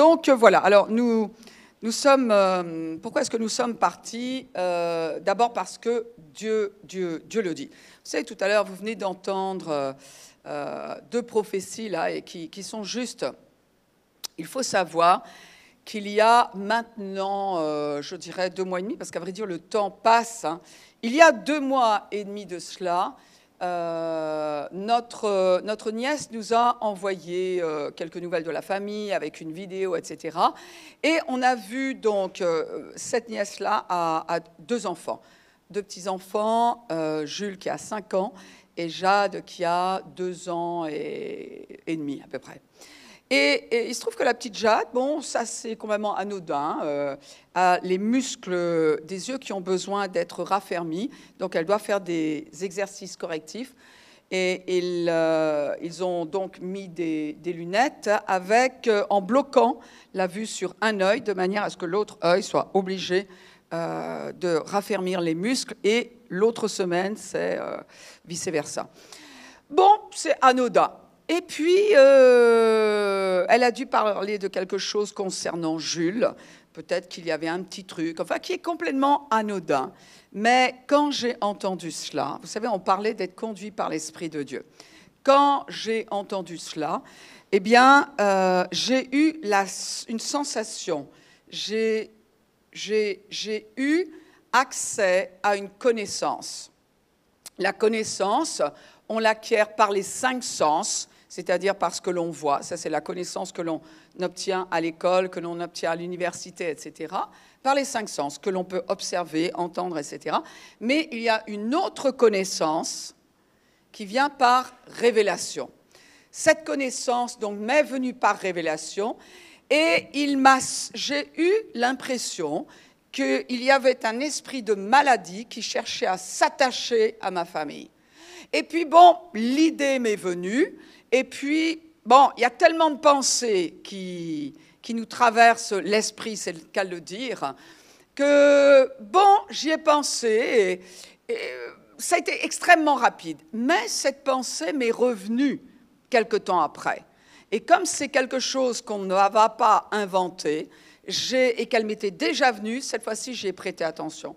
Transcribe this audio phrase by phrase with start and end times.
[0.00, 1.30] Donc euh, voilà, alors nous,
[1.82, 7.22] nous sommes, euh, pourquoi est-ce que nous sommes partis euh, D'abord parce que Dieu, Dieu,
[7.26, 7.66] Dieu le dit.
[7.66, 9.94] Vous savez, tout à l'heure, vous venez d'entendre
[11.10, 13.26] deux prophéties là, et qui, qui, sont justes.
[14.38, 15.22] Il faut savoir
[15.84, 17.58] qu'il y a maintenant,
[18.00, 20.46] je dirais, deux mois et demi, parce qu'à vrai dire, le temps passe.
[20.46, 20.62] Hein.
[21.02, 23.16] Il y a deux mois et demi de cela,
[23.62, 29.52] euh, notre, notre, nièce nous a envoyé euh, quelques nouvelles de la famille avec une
[29.52, 30.38] vidéo, etc.
[31.02, 35.20] Et on a vu donc euh, cette nièce-là a, deux enfants,
[35.70, 36.86] deux petits-enfants,
[37.24, 38.32] Jules qui a 5 ans
[38.76, 42.62] et Jade qui a 2 ans et demi à peu près.
[43.32, 47.16] Et, il se trouve que la petite Jade, bon, ça c'est complètement anodin, euh,
[47.54, 52.48] a les muscles des yeux qui ont besoin d'être raffermis, donc elle doit faire des
[52.60, 53.74] exercices correctifs.
[54.32, 59.78] Et ils, euh, ils ont donc mis des, lunettes avec, euh, en bloquant
[60.12, 63.28] la vue sur un œil, de manière à ce que l'autre œil soit obligé
[63.72, 65.76] de raffermir les muscles.
[65.84, 67.56] Et l'autre semaine, c'est
[68.26, 68.88] vice-versa.
[69.70, 70.90] Bon, c'est anodin.
[71.30, 76.28] Et puis, euh, elle a dû parler de quelque chose concernant Jules.
[76.72, 79.92] Peut-être qu'il y avait un petit truc, enfin, qui est complètement anodin.
[80.32, 84.66] Mais quand j'ai entendu cela, vous savez, on parlait d'être conduit par l'Esprit de Dieu.
[85.22, 87.00] Quand j'ai entendu cela,
[87.52, 89.40] eh bien, euh, j'ai eu
[90.08, 91.06] une sensation.
[91.48, 92.10] J'ai
[93.76, 94.06] eu
[94.52, 96.72] accès à une connaissance.
[97.56, 98.62] La connaissance,
[99.08, 103.52] on l'acquiert par les cinq sens c'est-à-dire parce que l'on voit, ça c'est la connaissance
[103.52, 103.80] que l'on
[104.20, 107.14] obtient à l'école, que l'on obtient à l'université, etc.,
[107.62, 110.38] par les cinq sens, que l'on peut observer, entendre, etc.
[110.80, 113.14] Mais il y a une autre connaissance
[113.92, 115.70] qui vient par révélation.
[116.32, 119.16] Cette connaissance donc m'est venue par révélation
[119.70, 120.08] et
[120.94, 122.66] j'ai eu l'impression
[123.12, 127.88] qu'il y avait un esprit de maladie qui cherchait à s'attacher à ma famille.
[128.52, 130.76] Et puis bon, l'idée m'est venue,
[131.12, 136.52] et puis, bon, il y a tellement de pensées qui, qui nous traversent l'esprit, c'est
[136.52, 137.54] le cas de le dire,
[138.14, 140.80] que, bon, j'y ai pensé,
[141.28, 141.34] et,
[141.98, 143.38] ça a été extrêmement rapide.
[143.52, 145.60] Mais cette pensée m'est revenue
[146.08, 147.04] quelque temps après.
[147.52, 150.70] Et comme c'est quelque chose qu'on ne va pas inventer,
[151.32, 154.36] et qu'elle m'était déjà venue, cette fois-ci, j'ai prêté attention.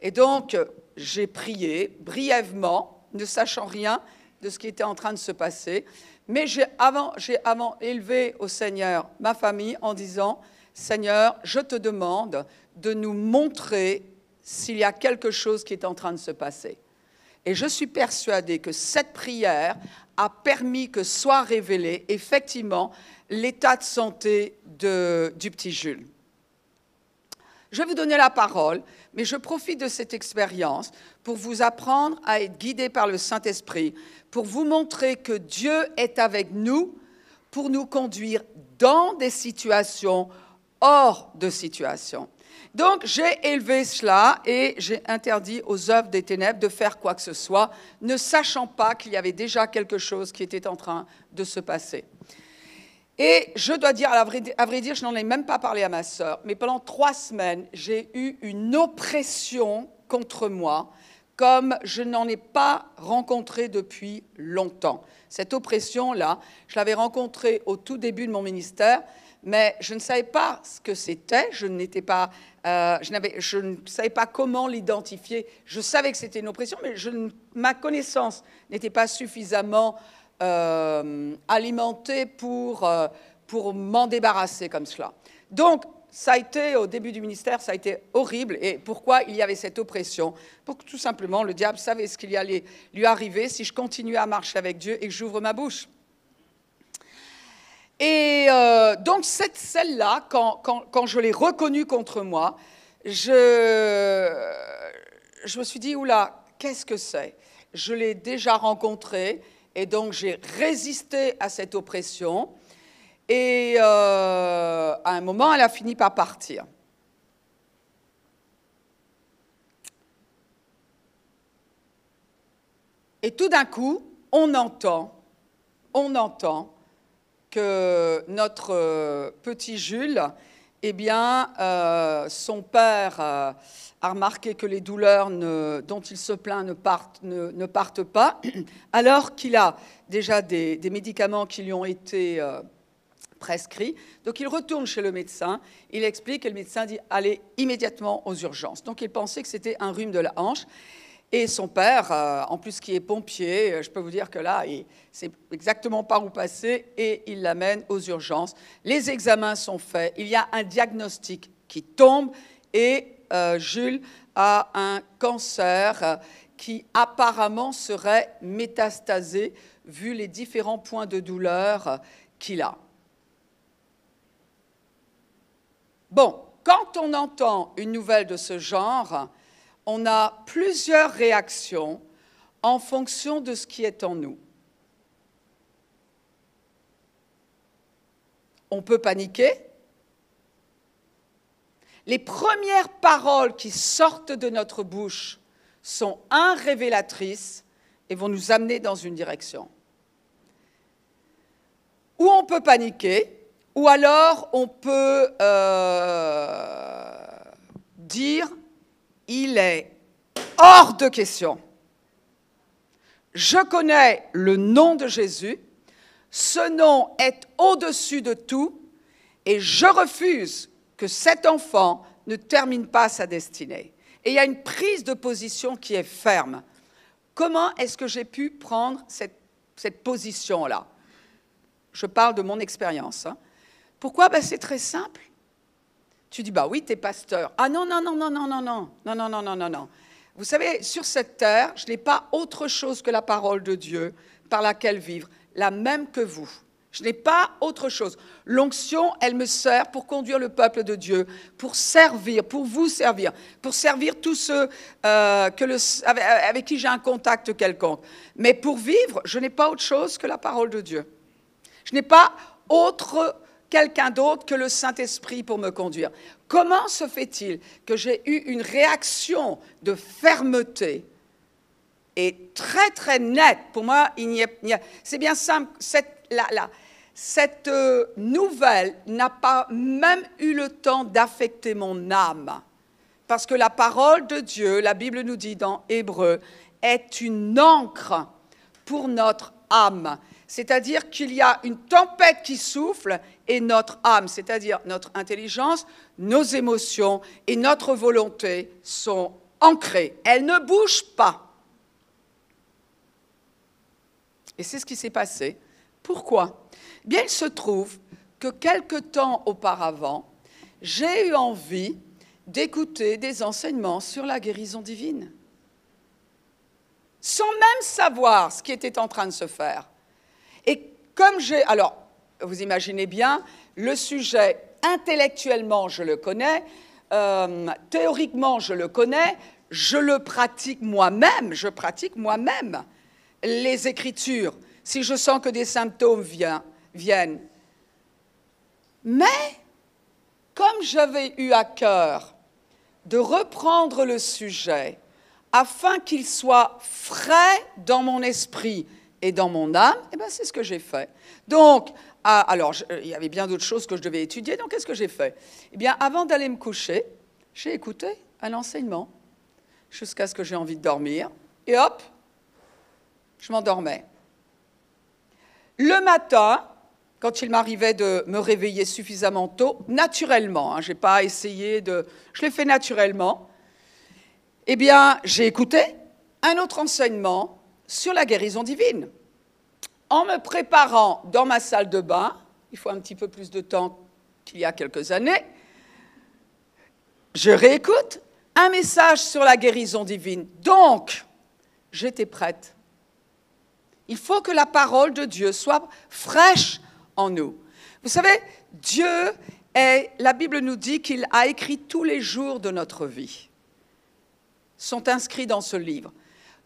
[0.00, 0.56] Et donc,
[0.96, 4.00] j'ai prié brièvement, ne sachant rien,
[4.46, 5.84] de ce qui était en train de se passer.
[6.28, 7.12] Mais j'ai avant,
[7.44, 10.40] avant élevé au Seigneur ma famille en disant,
[10.72, 12.46] Seigneur, je te demande
[12.76, 14.04] de nous montrer
[14.42, 16.78] s'il y a quelque chose qui est en train de se passer.
[17.44, 19.76] Et je suis persuadée que cette prière
[20.16, 22.92] a permis que soit révélé effectivement
[23.28, 26.06] l'état de santé de, du petit Jules.
[27.76, 28.80] Je vais vous donner la parole,
[29.12, 30.92] mais je profite de cette expérience
[31.22, 33.92] pour vous apprendre à être guidé par le Saint-Esprit,
[34.30, 36.96] pour vous montrer que Dieu est avec nous,
[37.50, 38.42] pour nous conduire
[38.78, 40.30] dans des situations
[40.80, 42.30] hors de situations.
[42.74, 47.20] Donc j'ai élevé cela et j'ai interdit aux œuvres des ténèbres de faire quoi que
[47.20, 47.70] ce soit,
[48.00, 51.60] ne sachant pas qu'il y avait déjà quelque chose qui était en train de se
[51.60, 52.06] passer.
[53.18, 54.40] Et je dois dire, à vrai,
[54.80, 58.10] dire, je n'en ai même pas parlé à ma sœur, mais pendant trois semaines, j'ai
[58.14, 60.92] eu une oppression contre moi,
[61.34, 65.02] comme je n'en ai pas rencontré depuis longtemps.
[65.30, 69.02] Cette oppression-là, je l'avais rencontrée au tout début de mon ministère,
[69.42, 72.30] mais je ne savais pas ce que c'était, je, n'étais pas,
[72.66, 75.46] euh, je, je, ne savais pas comment l'identifier.
[75.64, 76.94] Je savais que c'était une oppression, mais
[77.54, 79.96] ma connaissance n'était pas suffisamment
[80.40, 83.08] alimenté pour, euh,
[83.46, 85.12] pour m'en débarrasser comme cela.
[85.50, 88.58] Donc, ça a été, au début du ministère, ça a été horrible.
[88.60, 90.34] Et pourquoi il y avait cette oppression?
[90.64, 92.64] Pour que tout simplement, le diable savait ce qu'il allait
[92.94, 95.88] lui arriver si je continuais à marcher avec Dieu et que j'ouvre ma bouche.
[97.98, 102.56] Et euh, donc, cette celle-là, quand, quand, quand, je l'ai reconnue contre moi,
[103.04, 104.32] je,
[105.44, 107.34] je me suis dit, oula, qu'est-ce que c'est?
[107.72, 109.42] Je l'ai déjà rencontrée,
[109.76, 112.48] et donc j'ai résisté à cette oppression.
[113.28, 116.64] Et euh, à un moment, elle a fini par partir.
[123.22, 124.02] Et tout d'un coup,
[124.32, 125.12] on entend,
[125.92, 126.72] on entend
[127.50, 130.22] que notre euh, petit Jules,
[130.88, 133.56] eh bien, euh, son père a
[134.02, 136.74] remarqué que les douleurs dont il se plaint ne
[137.66, 138.40] partent, pas,
[138.92, 139.76] alors qu'il a
[140.08, 142.60] déjà des, médicaments qui lui ont été euh,
[143.40, 143.96] prescrit.
[144.24, 145.60] Donc il retourne chez le médecin,
[145.90, 148.84] il explique et le médecin dit allez immédiatement aux urgences.
[148.84, 150.66] Donc il pensait que c'était un rhume de la hanche.
[151.32, 154.38] Et son père, euh, en plus qui est pompier, euh, je peux vous dire que
[154.38, 158.54] là, il sait exactement par où passer et il l'amène aux urgences.
[158.84, 162.30] Les examens sont faits, il y a un diagnostic qui tombe
[162.72, 164.02] et euh, Jules
[164.36, 166.20] a un cancer
[166.56, 169.52] qui apparemment serait métastasé
[169.84, 172.00] vu les différents points de douleur
[172.38, 172.76] qu'il a.
[176.10, 179.28] Bon, quand on entend une nouvelle de ce genre,
[179.86, 182.02] on a plusieurs réactions
[182.62, 184.36] en fonction de ce qui est en nous.
[188.70, 189.62] On peut paniquer.
[192.06, 195.38] Les premières paroles qui sortent de notre bouche
[195.82, 197.64] sont un révélatrices
[198.10, 199.68] et vont nous amener dans une direction.
[202.18, 207.15] Ou on peut paniquer, ou alors on peut euh,
[209.58, 209.90] est
[210.58, 211.58] hors de question.
[213.34, 215.58] Je connais le nom de Jésus,
[216.30, 218.80] ce nom est au-dessus de tout,
[219.44, 223.92] et je refuse que cet enfant ne termine pas sa destinée.
[224.24, 226.62] Et il y a une prise de position qui est ferme.
[227.34, 230.86] Comment est-ce que j'ai pu prendre cette, position-là?
[231.92, 233.26] Je parle de mon expérience.
[233.26, 233.36] Hein.
[234.00, 234.28] Pourquoi?
[234.28, 235.20] Ben, C'est très simple.
[236.36, 237.50] Tu dis, bah oui, tu es pasteur.
[237.56, 239.88] Ah non, non, non, non, non, non, non, non, non, non, non, non, non.
[240.34, 244.12] Vous savez, sur cette terre, je n'ai pas autre chose que la parole de Dieu
[244.50, 246.46] par laquelle vivre, la même que vous.
[246.92, 248.18] Je n'ai pas autre chose.
[248.44, 253.32] L'onction, elle me sert pour conduire le peuple de Dieu, pour servir, pour vous servir,
[253.62, 254.68] pour servir tous ceux
[255.06, 255.50] euh,
[256.04, 258.02] avec, avec qui j'ai un contact quelconque.
[258.36, 261.10] Mais pour vivre, je n'ai pas autre chose que la parole de Dieu.
[261.86, 262.30] Je n'ai pas
[262.68, 263.40] autre
[263.76, 266.10] quelqu'un d'autre que le Saint-Esprit pour me conduire.
[266.48, 271.04] Comment se fait-il que j'ai eu une réaction de fermeté
[272.16, 273.58] et très très nette?
[273.74, 274.12] Pour moi,
[275.04, 275.70] c'est bien simple.
[275.78, 276.26] Cette,
[277.12, 282.62] cette euh, nouvelle n'a pas même eu le temps d'affecter mon âme.
[283.26, 286.40] Parce que la parole de Dieu, la Bible nous dit dans Hébreu,
[286.80, 288.26] est une encre
[288.86, 290.16] pour notre âme.
[290.46, 295.86] C'est-à-dire qu'il y a une tempête qui souffle et notre âme, c'est-à-dire notre intelligence,
[296.18, 300.16] nos émotions et notre volonté sont ancrées.
[300.24, 301.42] Elles ne bougent pas.
[304.58, 305.58] Et c'est ce qui s'est passé.
[306.02, 306.68] Pourquoi?
[307.04, 307.98] Eh Bien, il se trouve
[308.38, 310.28] que quelque temps auparavant,
[310.82, 311.96] j'ai eu envie
[312.46, 315.32] d'écouter des enseignements sur la guérison divine,
[317.20, 319.88] sans même savoir ce qui était en train de se faire.
[320.64, 321.62] Et comme j'ai...
[321.64, 322.05] Alors,
[322.40, 323.42] vous imaginez bien,
[323.76, 326.64] le sujet, intellectuellement, je le connais,
[327.12, 329.36] euh, théoriquement, je le connais,
[329.70, 332.84] je le pratique moi-même, je pratique moi-même
[333.42, 336.24] les écritures, si je sens que des symptômes
[336.94, 337.40] viennent.
[339.04, 339.24] Mais,
[340.54, 342.34] comme j'avais eu à cœur
[343.04, 344.98] de reprendre le sujet
[345.52, 348.86] afin qu'il soit frais dans mon esprit
[349.22, 351.08] et dans mon âme, eh ben, c'est ce que j'ai fait.
[351.46, 351.90] Donc,
[352.28, 354.94] ah, alors, il y avait bien d'autres choses que je devais étudier, donc qu'est-ce que
[354.94, 355.36] j'ai fait?
[355.72, 357.04] Eh bien, avant d'aller me coucher,
[357.54, 358.08] j'ai écouté
[358.40, 359.08] un enseignement
[359.90, 361.30] jusqu'à ce que j'ai envie de dormir,
[361.68, 362.02] et hop,
[363.38, 364.04] je m'endormais.
[365.78, 366.66] Le matin,
[367.20, 372.08] quand il m'arrivait de me réveiller suffisamment tôt, naturellement, hein, je n'ai pas essayé de...
[372.32, 373.48] Je l'ai fait naturellement,
[374.66, 375.78] eh bien, j'ai écouté
[376.42, 379.10] un autre enseignement sur la guérison divine
[380.10, 382.36] en me préparant dans ma salle de bain,
[382.72, 383.98] il faut un petit peu plus de temps
[384.44, 385.44] qu'il y a quelques années,
[387.34, 388.20] je réécoute
[388.54, 390.46] un message sur la guérison divine.
[390.62, 391.24] Donc,
[391.92, 392.74] j'étais prête.
[394.08, 396.80] Il faut que la parole de Dieu soit fraîche
[397.16, 397.58] en nous.
[398.02, 398.40] Vous savez,
[398.72, 399.32] Dieu,
[399.74, 403.48] est, la Bible nous dit qu'il a écrit tous les jours de notre vie,
[404.78, 406.12] sont inscrits dans ce livre.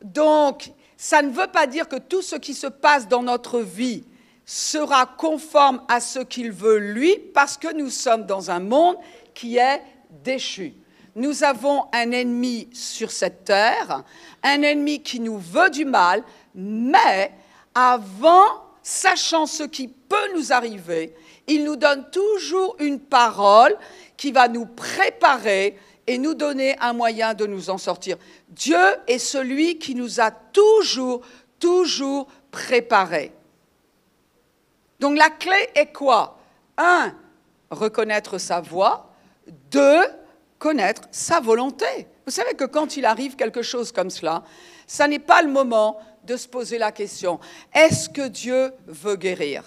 [0.02, 4.04] Donc, ça ne veut pas dire que tout ce qui se passe dans notre vie
[4.44, 8.96] sera conforme à ce qu'il veut lui, parce que nous sommes dans un monde
[9.32, 9.80] qui est
[10.22, 10.74] déchu.
[11.16, 14.04] Nous avons un ennemi sur cette terre,
[14.42, 16.22] un ennemi qui nous veut du mal,
[16.54, 17.32] mais
[17.74, 21.14] avant, sachant ce qui peut nous arriver,
[21.46, 23.74] il nous donne toujours une parole
[24.18, 28.16] qui va nous préparer et nous donner un moyen de nous en sortir.
[28.48, 28.76] Dieu
[29.06, 31.22] est celui qui nous a toujours,
[31.58, 33.32] toujours préparés.
[34.98, 36.38] Donc la clé est quoi?
[36.76, 37.14] Un,
[37.70, 39.10] reconnaître sa voix,
[39.70, 40.04] deux,
[40.58, 42.06] connaître sa volonté.
[42.26, 44.44] Vous savez que quand il arrive quelque chose comme cela,
[44.86, 47.40] ça n'est pas le moment de se poser la question,
[47.72, 49.64] est-ce que Dieu veut guérir?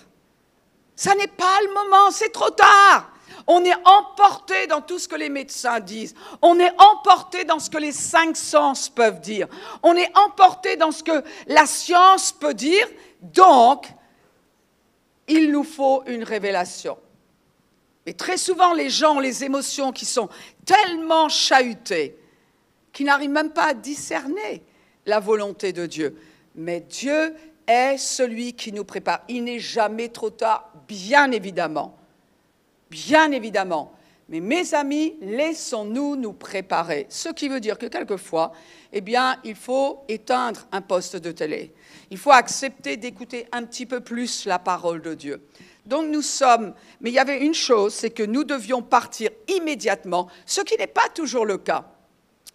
[0.95, 3.11] Ça n'est pas le moment, c'est trop tard.
[3.47, 6.15] On est emporté dans tout ce que les médecins disent.
[6.41, 9.47] On est emporté dans ce que les cinq sens peuvent dire.
[9.81, 12.87] On est emporté dans ce que la science peut dire.
[13.21, 13.87] Donc,
[15.27, 16.97] il nous faut une révélation.
[18.05, 20.29] Et très souvent, les gens ont les émotions qui sont
[20.65, 22.17] tellement chahutées
[22.91, 24.63] qu'ils n'arrivent même pas à discerner
[25.05, 26.17] la volonté de Dieu.
[26.55, 27.33] Mais Dieu
[27.67, 29.21] est celui qui nous prépare.
[29.27, 31.97] Il n'est jamais trop tard, bien évidemment.
[32.93, 33.91] Bien évidemment.
[34.29, 37.07] Mais mes amis, laissons-nous nous préparer.
[37.09, 38.51] Ce qui veut dire que quelquefois,
[38.91, 41.73] eh bien, il faut éteindre un poste de télé.
[42.11, 45.41] Il faut accepter d'écouter un petit peu plus la parole de Dieu.
[45.87, 50.29] Donc nous sommes, mais il y avait une chose, c'est que nous devions partir immédiatement,
[50.45, 51.85] ce qui n'est pas toujours le cas.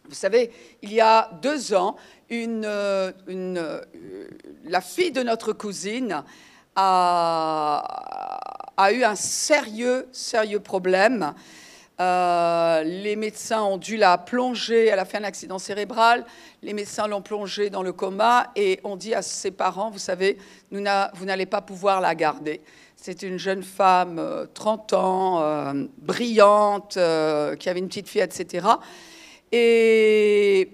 [0.09, 0.53] Vous savez,
[0.83, 1.97] il y a deux ans,
[2.31, 3.83] euh, euh,
[4.65, 6.23] la fille de notre cousine
[6.77, 11.35] a, a eu un sérieux, sérieux problème.
[12.01, 16.25] Euh, les médecins ont dû la plonger, elle a fait un accident cérébral,
[16.63, 20.39] les médecins l'ont plongée dans le coma et ont dit à ses parents, vous savez,
[20.71, 22.61] vous n'allez pas pouvoir la garder.
[22.95, 26.93] C'est une jeune femme, 30 euh, ans, euh, brillante,
[27.59, 28.65] qui avait une petite fille, etc.
[29.51, 30.71] Et,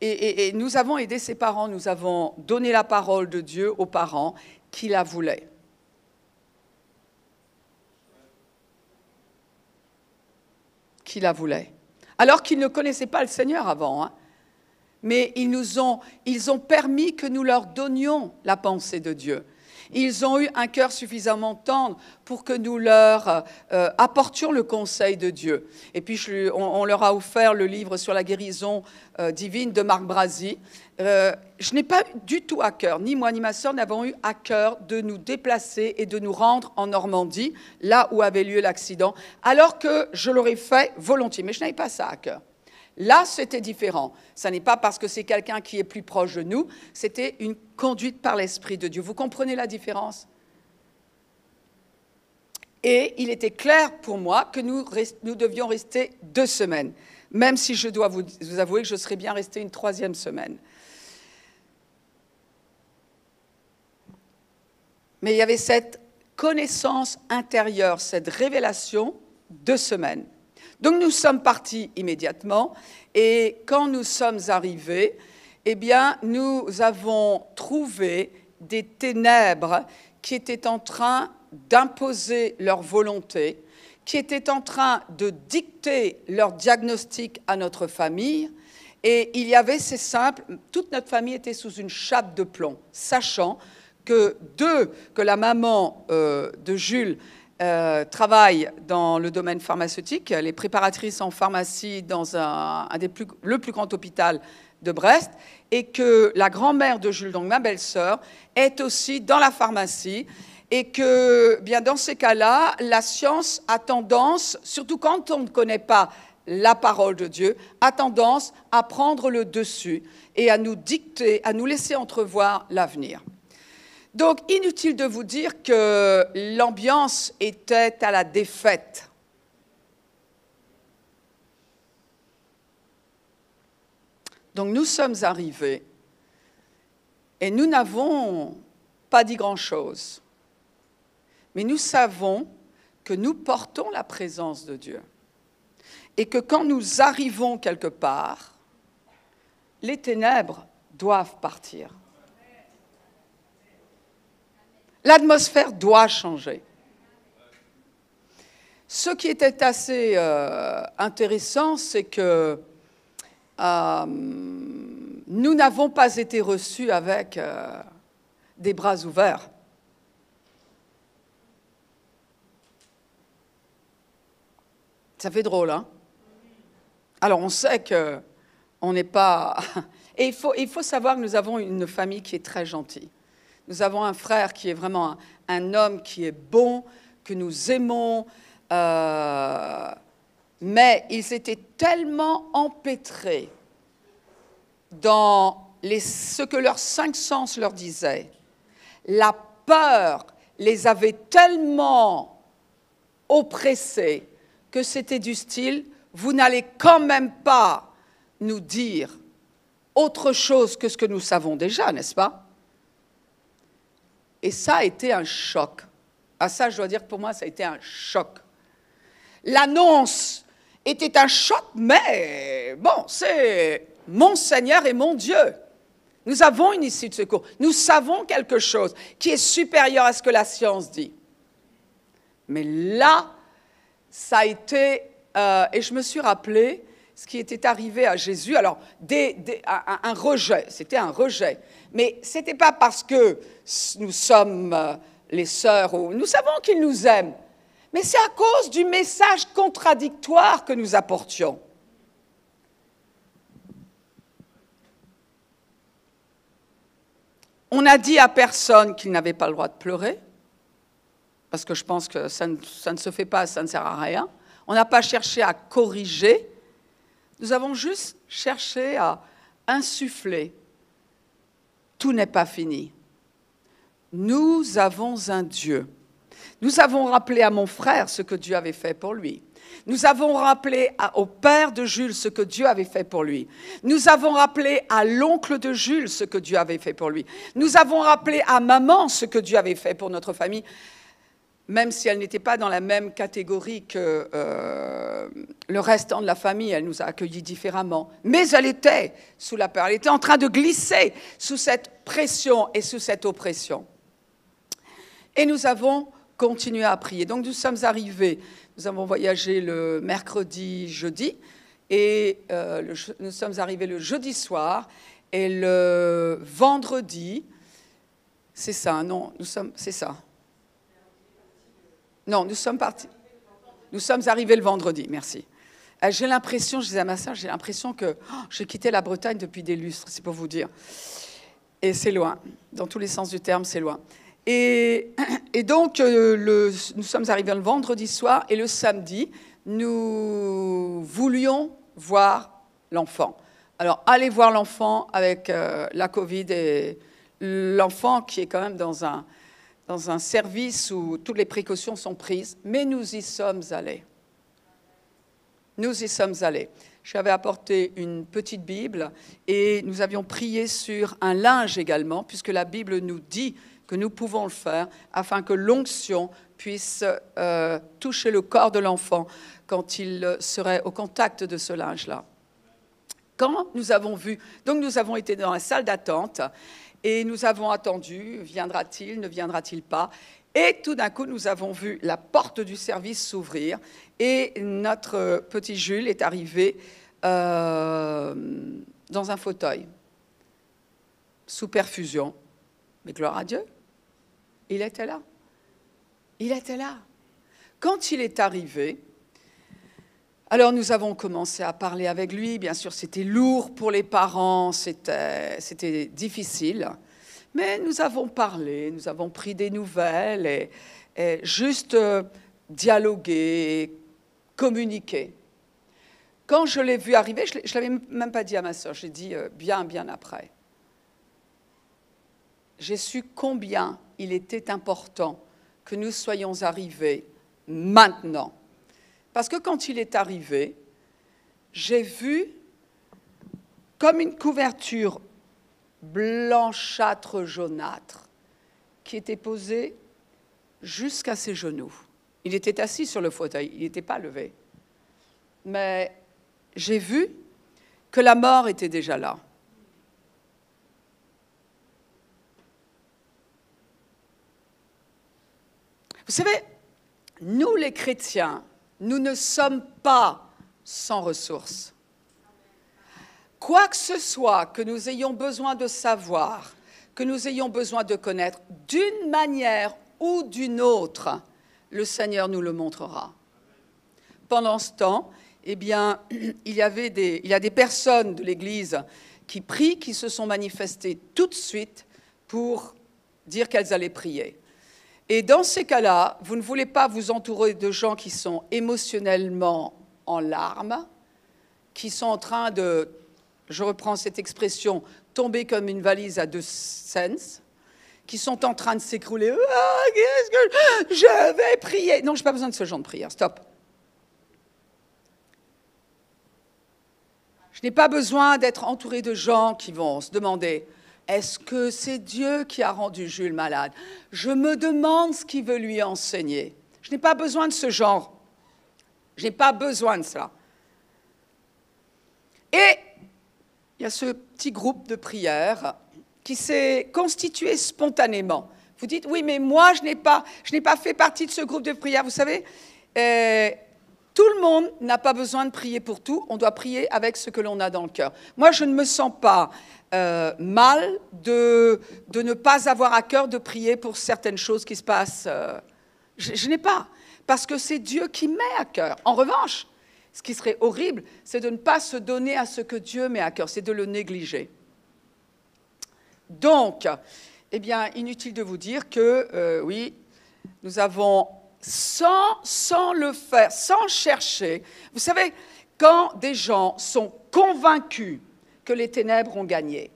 [0.00, 4.36] et nous avons aidé ses parents, nous avons donné la parole de Dieu aux parents
[4.70, 5.51] qui la voulaient.
[11.12, 11.70] Qui la voulait.
[12.16, 14.02] Alors qu'ils ne connaissaient pas le Seigneur avant.
[14.02, 14.12] Hein.
[15.02, 19.44] Mais ils nous ont, ils ont permis que nous leur donnions la pensée de Dieu.
[19.92, 25.16] Ils ont eu un cœur suffisamment tendre pour que nous leur euh, apportions le conseil
[25.16, 25.68] de Dieu.
[25.94, 26.18] Et puis,
[26.54, 28.82] on, leur a offert le livre sur la guérison
[29.18, 30.58] euh, divine de Marc Brasi.
[31.00, 34.14] Euh, je n'ai pas du tout à cœur, ni moi ni ma sœur n'avons eu
[34.22, 38.60] à cœur de nous déplacer et de nous rendre en Normandie, là où avait lieu
[38.60, 41.42] l'accident, alors que je l'aurais fait volontiers.
[41.42, 42.40] Mais je n'avais pas ça à cœur.
[42.96, 44.12] Là, c'était différent.
[44.34, 47.56] Ce n'est pas parce que c'est quelqu'un qui est plus proche de nous, c'était une
[47.76, 49.00] conduite par l'Esprit de Dieu.
[49.00, 50.28] Vous comprenez la différence?
[52.82, 54.84] Et il était clair pour moi que nous,
[55.34, 56.92] devions rester deux semaines,
[57.30, 60.58] même si je dois vous, vous avouer que je serais bien resté une troisième semaine.
[65.22, 66.00] Mais il y avait cette
[66.34, 69.14] connaissance intérieure, cette révélation,
[69.48, 70.26] deux semaines.
[70.82, 72.74] Donc nous sommes partis immédiatement
[73.14, 75.16] et quand nous sommes arrivés,
[75.64, 75.78] eh
[76.24, 79.86] nous avons trouvé des ténèbres
[80.20, 81.30] qui étaient en train
[81.70, 83.62] d'imposer leur volonté,
[84.04, 88.50] qui étaient en train de dicter leur diagnostic à notre famille.
[89.04, 92.76] Et il y avait, c'est simple, toute notre famille était sous une chape de plomb,
[92.90, 93.58] sachant
[94.04, 97.18] que deux, que la maman euh, de Jules
[97.62, 103.58] euh, travaillent dans le domaine pharmaceutique, les préparatrices en pharmacie dans un, des plus, le
[103.58, 104.40] plus grand hôpital
[104.82, 105.30] de Brest,
[105.70, 108.20] et que la grand-mère de Jules, donc ma belle-sœur,
[108.56, 110.26] est aussi dans la pharmacie,
[110.72, 115.78] et que bien dans ces cas-là, la science a tendance, surtout quand on ne connaît
[115.78, 116.08] pas
[116.46, 120.02] la parole de Dieu, a tendance à prendre le dessus
[120.34, 123.22] et à nous dicter, à nous laisser entrevoir l'avenir.
[124.14, 126.26] Donc, inutile de vous dire que
[126.56, 129.10] l'ambiance était à la défaite.
[134.54, 135.82] Donc, nous sommes arrivés
[137.40, 138.60] et nous n'avons
[139.08, 140.22] pas dit grand-chose.
[141.54, 142.46] Mais nous savons
[143.04, 145.02] que nous portons la présence de Dieu.
[146.16, 148.54] Et que quand nous arrivons quelque part,
[149.80, 151.90] les ténèbres doivent partir.
[155.04, 156.62] L'atmosphère doit changer.
[158.86, 162.60] Ce qui était assez euh, intéressant, c'est que
[163.58, 167.82] euh, nous n'avons pas été reçus avec euh,
[168.58, 169.48] des bras ouverts.
[175.16, 175.86] Ça fait drôle, hein?
[177.20, 178.20] Alors on sait que
[178.82, 179.56] on n'est pas.
[180.18, 183.08] Et il faut, il faut savoir que nous avons une famille qui est très gentille.
[183.68, 185.16] Nous avons un frère qui est vraiment
[185.48, 186.84] un, homme qui est bon,
[187.24, 188.26] que nous aimons,
[188.72, 189.90] euh,
[190.60, 193.48] mais ils étaient tellement empêtrés
[194.90, 198.30] dans ce que leurs cinq sens leur disaient.
[199.06, 199.32] La
[199.66, 200.26] peur
[200.58, 202.42] les avait tellement
[203.28, 204.28] oppressés
[204.70, 207.92] que c'était du style, vous n'allez quand même pas
[208.40, 209.10] nous dire
[209.94, 212.41] autre chose que ce que nous savons déjà, n'est-ce pas?
[214.42, 215.82] Et ça a été un choc.
[216.38, 218.38] À ça, je dois dire que pour moi, ça a été un choc.
[219.44, 220.44] L'annonce
[220.84, 225.54] était un choc, mais bon, c'est mon Seigneur et mon Dieu.
[226.26, 227.44] Nous avons une issue de secours.
[227.58, 231.12] Nous savons quelque chose qui est supérieur à ce que la science dit.
[232.48, 233.30] Mais là,
[234.10, 235.02] ça a été,
[235.36, 236.84] euh, et je me suis rappelé
[237.22, 238.56] ce qui était arrivé à Jésus.
[238.56, 241.60] Alors, un, rejet, c'était un rejet.
[241.92, 243.38] Mais ce n'était pas parce que
[244.00, 244.94] nous sommes euh,
[245.30, 247.32] les sœurs, ou nous savons qu'il nous aime,
[247.92, 251.60] mais c'est à cause du message contradictoire que nous apportions.
[257.70, 260.18] On n'a dit à personne qu'il n'avait pas le droit de pleurer,
[261.50, 263.86] parce que je pense que ça ne, ça ne se fait pas, ça ne sert
[263.86, 264.28] à rien.
[264.66, 266.48] On n'a pas cherché à corriger.
[267.42, 269.20] Nous avons juste cherché à
[269.66, 270.54] insuffler.
[271.98, 272.92] Tout n'est pas fini.
[274.12, 275.88] Nous avons un Dieu.
[276.60, 279.42] Nous avons rappelé à mon frère ce que Dieu avait fait pour lui.
[279.86, 283.48] Nous avons rappelé au père de Jules ce que Dieu avait fait pour lui.
[283.82, 287.26] Nous avons rappelé à l'oncle de Jules ce que Dieu avait fait pour lui.
[287.56, 290.62] Nous avons rappelé à maman ce que Dieu avait fait pour notre famille,
[291.68, 295.28] même si elle n'était pas dans la même catégorie que euh,
[295.68, 298.10] le restant de la famille, elle nous a accueillis différemment.
[298.24, 302.68] Mais elle était sous la peur, elle était en train de glisser sous cette pression
[302.74, 303.86] et sous cette oppression.
[305.36, 307.24] Et nous avons continué à prier.
[307.24, 308.40] Donc nous sommes arrivés
[308.76, 311.36] nous avons voyagé le mercredi, jeudi,
[311.90, 314.88] et euh, nous sommes arrivés le jeudi soir,
[315.30, 317.44] et le vendredi,
[318.54, 320.16] c'est ça, non, nous sommes, c'est ça.
[322.26, 323.08] Non, nous sommes partis.
[323.92, 325.44] Nous sommes arrivés le vendredi, merci.
[326.04, 329.02] Euh, j'ai l'impression, je disais à ma soeur, j'ai l'impression que oh, j'ai quitté la
[329.02, 330.68] Bretagne depuis des lustres, c'est pour vous dire.
[331.80, 332.38] Et c'est loin,
[332.72, 334.00] dans tous les sens du terme, c'est loin.
[334.46, 335.12] Et,
[335.64, 339.30] donc, euh, nous sommes arrivés le vendredi soir et le samedi,
[339.66, 343.36] nous voulions voir l'enfant.
[343.78, 346.98] Alors, allez voir l'enfant avec euh, la Covid et
[347.40, 349.24] l'enfant qui est quand même dans un,
[349.92, 354.04] dans un service où toutes les précautions sont prises, mais nous y sommes allés.
[355.76, 356.70] Nous y sommes allés.
[357.04, 359.12] J'avais apporté une petite Bible
[359.46, 363.54] et nous avions prié sur un linge également, puisque la Bible nous dit
[363.86, 367.04] que nous pouvons le faire afin que l'onction puisse
[367.36, 369.26] euh, toucher le corps de l'enfant
[369.66, 372.24] quand il serait au contact de ce linge-là.
[373.36, 376.40] Quand nous avons vu, donc nous avons été dans la salle d'attente
[377.04, 380.10] et nous avons attendu, viendra-t-il, ne viendra-t-il pas
[380.54, 383.78] et tout d'un coup, nous avons vu la porte du service s'ouvrir
[384.18, 386.76] et notre petit Jules est arrivé
[387.24, 388.34] euh,
[389.10, 389.86] dans un fauteuil,
[391.46, 392.34] sous perfusion.
[393.04, 393.64] Mais gloire à Dieu,
[394.68, 395.22] il était là.
[396.38, 396.98] Il était là.
[397.80, 399.00] Quand il est arrivé,
[400.52, 402.58] alors nous avons commencé à parler avec lui.
[402.58, 406.90] Bien sûr, c'était lourd pour les parents, c'était difficile.
[407.54, 410.68] Mais nous avons parlé, nous avons pris des nouvelles
[411.16, 412.22] et, juste euh,
[412.68, 413.94] dialogué,
[414.54, 415.32] communiqué.
[416.46, 419.08] Quand je l'ai vu arriver, je ne l'avais même pas dit à ma soeur, j'ai
[419.08, 420.50] dit euh, bien, bien après.
[422.78, 425.40] J'ai su combien il était important
[425.86, 427.24] que nous soyons arrivés
[427.66, 428.52] maintenant.
[429.32, 430.76] Parce que quand il est arrivé,
[431.72, 432.48] j'ai vu
[433.98, 435.20] comme une couverture
[436.02, 438.28] blanchâtre jaunâtre
[439.04, 439.94] qui était posée
[440.82, 441.94] jusqu'à ses genoux.
[442.44, 444.52] Il était assis sur le fauteuil, il n'était pas levé.
[445.64, 446.12] Mais
[446.74, 447.28] j'ai vu
[448.10, 449.38] que la mort était déjà là.
[456.26, 456.64] Vous savez,
[457.40, 458.64] nous les chrétiens,
[459.02, 460.48] nous ne sommes pas
[460.84, 461.92] sans ressources.
[463.58, 466.72] Quoi que ce soit que nous ayons besoin de savoir,
[467.14, 471.40] que nous ayons besoin de connaître, d'une manière ou d'une autre,
[471.90, 473.34] le Seigneur nous le montrera.
[474.48, 475.30] Pendant ce temps,
[475.64, 477.08] eh il y, avait
[477.42, 479.02] il y a des personnes de l'Église
[479.48, 482.06] qui prient, qui se sont manifestées tout de suite
[482.46, 482.94] pour
[483.48, 484.58] dire qu'elles allaient prier.
[485.28, 489.94] Et dans ces cas-là, vous ne voulez pas vous entourer de gens qui sont émotionnellement
[490.26, 491.06] en larmes,
[491.94, 493.08] qui sont en train de,
[493.68, 495.02] je reprends cette expression,
[495.34, 497.62] tomber comme une valise à deux sens,
[498.26, 499.50] qui sont en train de s'écrouler.
[499.50, 503.04] Ah, qu'est-ce que je vais prier Non, je n'ai pas besoin de ce genre de
[503.04, 503.30] prière.
[503.32, 503.60] Stop.
[507.72, 510.86] Je n'ai pas besoin d'être entouré de gens qui vont se demander
[511.28, 513.92] est-ce que c'est Dieu qui a rendu Jules malade?
[514.32, 516.74] Je me demande ce qu'il veut lui enseigner.
[517.00, 518.36] Je n'ai pas besoin de ce genre.
[519.36, 520.50] Je n'ai pas besoin de cela.
[522.72, 522.98] Et
[523.98, 525.94] il y a ce petit groupe de prière
[526.42, 528.68] qui s'est constitué spontanément.
[528.98, 530.44] Vous dites, oui, mais moi, je n'ai pas,
[530.84, 532.24] pas fait partie de ce groupe de prière.
[532.24, 532.64] Vous savez,
[533.16, 533.70] euh,
[534.34, 536.46] tout le monde n'a pas besoin de prier pour tout.
[536.48, 538.32] On doit prier avec ce que l'on a dans le cœur.
[538.56, 539.70] Moi, je ne me sens pas
[540.14, 542.00] euh, mal de,
[542.34, 545.44] ne pas avoir à cœur de prier pour certaines choses qui se passent.
[545.46, 545.78] Euh,
[546.38, 547.08] je n'ai pas,
[547.46, 549.16] parce que c'est Dieu qui met à cœur.
[549.24, 549.86] En revanche,
[550.32, 553.40] ce qui serait horrible, c'est de ne pas se donner à ce que Dieu met
[553.40, 554.70] à cœur, c'est de le négliger.
[556.48, 557.06] Donc,
[557.70, 560.14] eh bien, inutile de vous dire que, euh, oui,
[560.82, 561.48] nous avons,
[561.82, 565.52] sans, le faire, sans chercher, vous savez,
[565.98, 568.40] quand des gens sont convaincus
[568.84, 570.10] que les ténèbres ont gagné,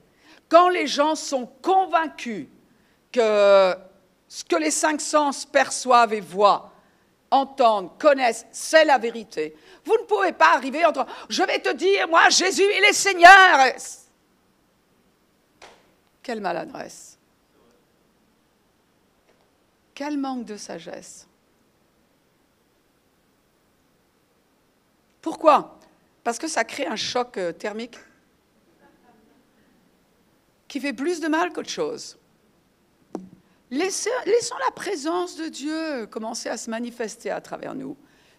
[0.48, 2.46] quand les gens sont convaincus
[3.10, 3.74] que
[4.28, 6.72] ce que les cinq sens perçoivent et voient,
[7.30, 9.56] entendent, connaissent, c'est la vérité.
[9.84, 12.92] Vous ne pouvez pas arriver en disant Je vais te dire, moi, Jésus, il est
[12.92, 13.72] Seigneur.
[16.22, 17.18] Quelle maladresse.
[19.94, 21.26] Quel manque de sagesse.
[25.26, 25.76] Pourquoi?
[26.22, 27.98] Parce que ça crée un choc euh, thermique
[30.68, 32.16] qui fait plus de mal qu'autre chose.
[33.72, 37.96] Laissons, la présence de Dieu commencer à se manifester à travers nous.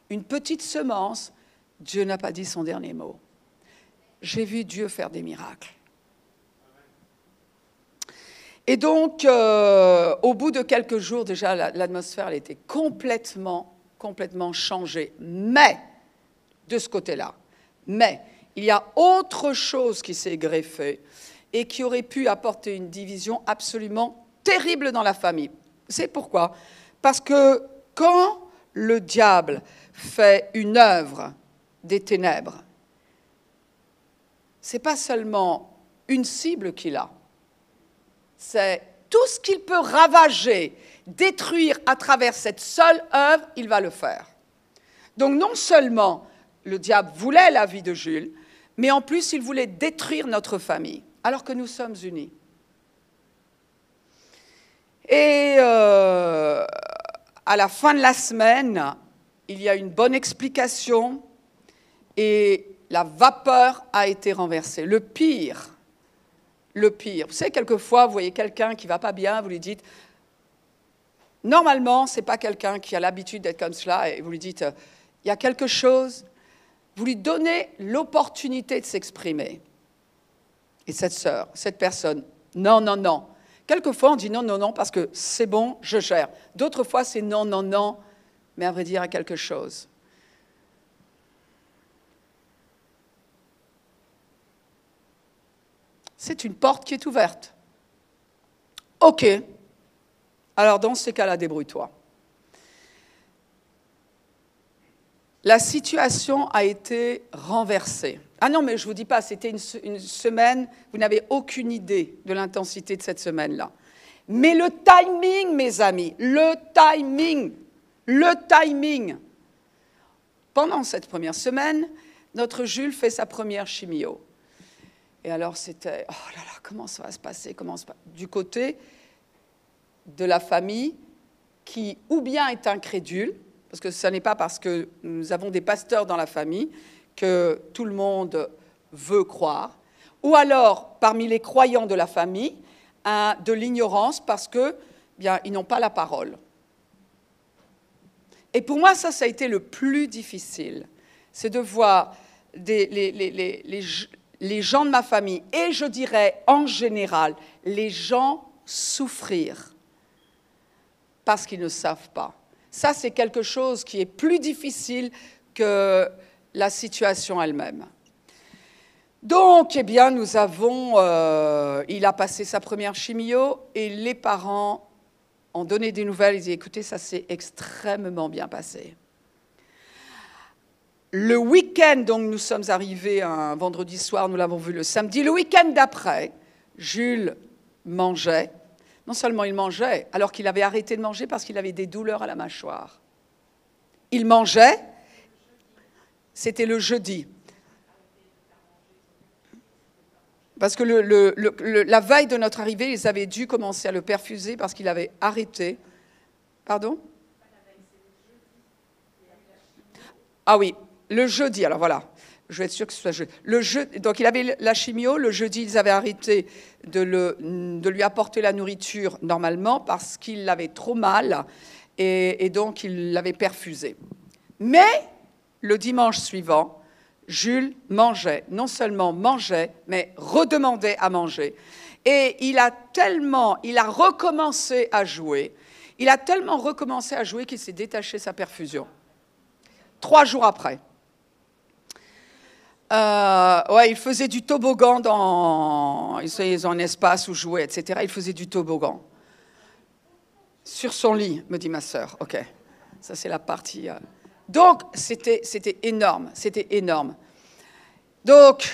[0.10, 1.34] Une petite semence,
[1.82, 3.20] Dieu n'a pas dit son dernier mot.
[4.22, 5.74] J'ai vu Dieu faire des miracles.
[8.66, 15.12] Et donc, euh, au bout de quelques jours, déjà, l'atmosphère était complètement, complètement changée.
[15.20, 15.78] Mais,
[16.68, 17.34] de ce côté-là,
[17.86, 18.22] mais,
[18.58, 21.00] il y a autre chose qui s'est greffée
[21.54, 25.52] et qui aurait pu apporter une division absolument terrible dans la famille.
[25.88, 26.56] C'est pourquoi?
[27.02, 28.40] Parce que quand
[28.74, 29.62] le diable
[29.94, 31.34] fait une œuvre
[31.84, 32.64] des ténèbres,
[34.60, 35.78] c'est pas seulement
[36.08, 37.12] une cible qu'il a,
[38.38, 40.76] c'est tout ce qu'il peut ravager,
[41.06, 44.26] détruire à travers cette seule œuvre, il va le faire.
[45.16, 46.28] Donc non seulement
[46.68, 48.32] le diable voulait la vie de Jules,
[48.78, 52.32] mais en plus il voulait détruire notre famille, alors que nous sommes unis.
[55.10, 56.66] Et euh,
[57.46, 58.96] à la fin de la semaine,
[59.48, 61.24] il y a une bonne explication
[62.18, 64.86] et la vapeur a été renversée.
[64.86, 65.70] Le pire,
[66.74, 67.28] le pire.
[67.28, 69.82] Vous savez, quelquefois, vous voyez quelqu'un qui va pas bien, vous lui dites,
[71.44, 74.66] normalement, ce n'est pas quelqu'un qui a l'habitude d'être comme cela, et vous lui dites,
[75.24, 76.26] il y a quelque chose,
[76.98, 79.62] vous lui donnez l'opportunité de s'exprimer.
[80.86, 82.24] Et cette sœur, cette personne,
[82.56, 83.28] non, non, non,
[83.68, 86.30] Quelquefois, on dit non, non, non, parce que c'est bon, je gère.
[86.56, 87.98] D'autres fois, c'est non, non, non,
[88.56, 89.90] mais à vrai dire, à quelque chose.
[96.16, 97.54] C'est une porte qui est ouverte.
[99.02, 99.26] OK.
[100.56, 101.92] Alors, dans ces cas-là, débrouille-toi.
[105.44, 108.20] La situation a été renversée.
[108.40, 112.20] Ah non, mais je ne vous dis pas, c'était une, semaine, vous n'avez aucune idée
[112.26, 113.72] de l'intensité de cette semaine-là.
[114.28, 117.54] Mais le timing, mes amis, le timing,
[118.06, 119.18] le timing.
[120.54, 121.88] Pendant cette première semaine,
[122.36, 124.22] notre Jules fait sa première chimio.
[125.24, 127.76] Et alors c'était, oh là là, comment ça va se passer comment
[128.08, 128.78] Du côté
[130.06, 130.96] de la famille
[131.66, 133.36] qui ou bien est incrédule,
[133.70, 136.70] parce que ce n'est pas parce que nous avons des pasteurs dans la famille,
[137.16, 138.50] que tout le monde
[138.92, 139.78] veut croire,
[140.24, 142.56] ou alors parmi les croyants de la famille,
[143.06, 144.76] de l'ignorance parce que
[145.18, 146.38] bien ils n'ont pas la parole.
[148.54, 150.88] Et pour moi, ça, ça a été le plus difficile,
[151.32, 152.16] c'est de voir
[152.56, 153.82] les,
[154.62, 159.74] gens de ma famille, et je dirais en général, les gens souffrir
[161.24, 162.37] parce qu'ils ne savent pas.
[162.78, 165.10] Ça, c'est quelque chose qui est plus difficile
[165.56, 166.08] que
[166.54, 167.88] la situation elle-même.
[169.24, 174.88] Donc, eh bien, nous avons, euh, il a passé sa première chimio et les parents
[175.56, 176.36] ont donné des nouvelles.
[176.36, 178.96] Ils ont écoutez, ça s'est extrêmement bien passé.
[181.10, 185.24] Le week-end, donc nous sommes arrivés un vendredi soir, nous l'avons vu le samedi.
[185.24, 186.32] Le week-end d'après,
[186.78, 187.38] Jules
[187.86, 188.52] mangeait,
[189.08, 192.22] non seulement il mangeait, alors qu'il avait arrêté de manger parce qu'il avait des douleurs
[192.22, 193.00] à la mâchoire.
[194.12, 194.80] Il mangeait,
[196.34, 197.26] c'était le jeudi.
[200.60, 204.74] Parce que la veille de notre arrivée, ils avaient dû commencer à le perfuser parce
[204.74, 205.78] qu'il avait arrêté.
[206.66, 207.00] Pardon?
[210.46, 210.76] Ah oui,
[211.10, 212.04] le jeudi, alors voilà,
[212.50, 213.28] je vais être sûr que ce soit.
[213.44, 216.48] Le donc il avait la chimio, le jeudi ils avaient arrêté
[216.86, 217.36] de,
[217.90, 221.46] lui apporter la nourriture normalement parce qu'il l'avait trop mal
[221.98, 223.96] et, et donc il l'avait perfusé.
[224.60, 224.88] Mais
[225.62, 226.82] le dimanche suivant,
[227.28, 231.56] Jules mangeait, non seulement mangeait, mais redemandait à manger.
[232.06, 235.54] Et il a tellement, il a recommencé à jouer,
[236.00, 238.88] il a tellement recommencé à jouer qu'il s'est détaché sa perfusion.
[240.00, 240.80] Trois jours après.
[242.92, 246.20] Euh, ouais, il faisait du toboggan dans.
[246.20, 248.00] Ils ont un espace où jouer, etc.
[248.04, 249.02] Il faisait du toboggan.
[250.64, 252.16] Sur son lit, me dit ma sœur.
[252.20, 252.38] Ok.
[253.02, 253.90] Ça, c'est la partie.
[253.90, 253.96] Euh,
[254.50, 255.42] donc, c'était
[255.84, 257.16] énorme, c'était énorme.
[258.24, 258.74] Donc,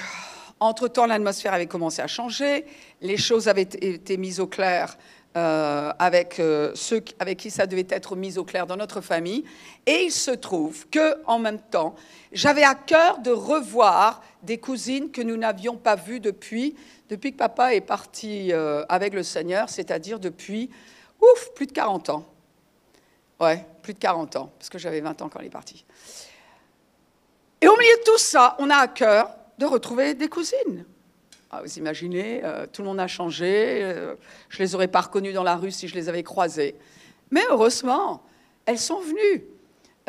[0.60, 2.65] entre-temps, l'atmosphère avait commencé à changer,
[3.02, 4.97] les choses avaient été mises au clair
[5.36, 9.43] euh, avec euh, ceux avec qui ça devait être mis au clair dans notre famille.
[9.88, 11.96] Et il se trouve que, en même temps,
[12.32, 16.76] j'avais à cœur de revoir des cousines que nous n'avions pas vues depuis,
[17.10, 20.69] depuis que papa est parti euh, avec le Seigneur, c'est-à-dire depuis,
[21.19, 22.26] ouf, plus de 40 ans.
[23.39, 25.84] Ouais, plus de 40 ans, parce que j'avais 20 ans quand il est parti.
[27.60, 30.86] Et au milieu de tout ça, on a à cœur de retrouver des cousines.
[31.63, 33.79] Vous imaginez, euh, tout le monde a changé.
[33.81, 34.15] Euh,
[34.49, 36.75] je les aurais pas reconnues dans la rue si je les avais croisées.
[37.31, 38.23] Mais heureusement,
[38.65, 39.43] elles sont venues.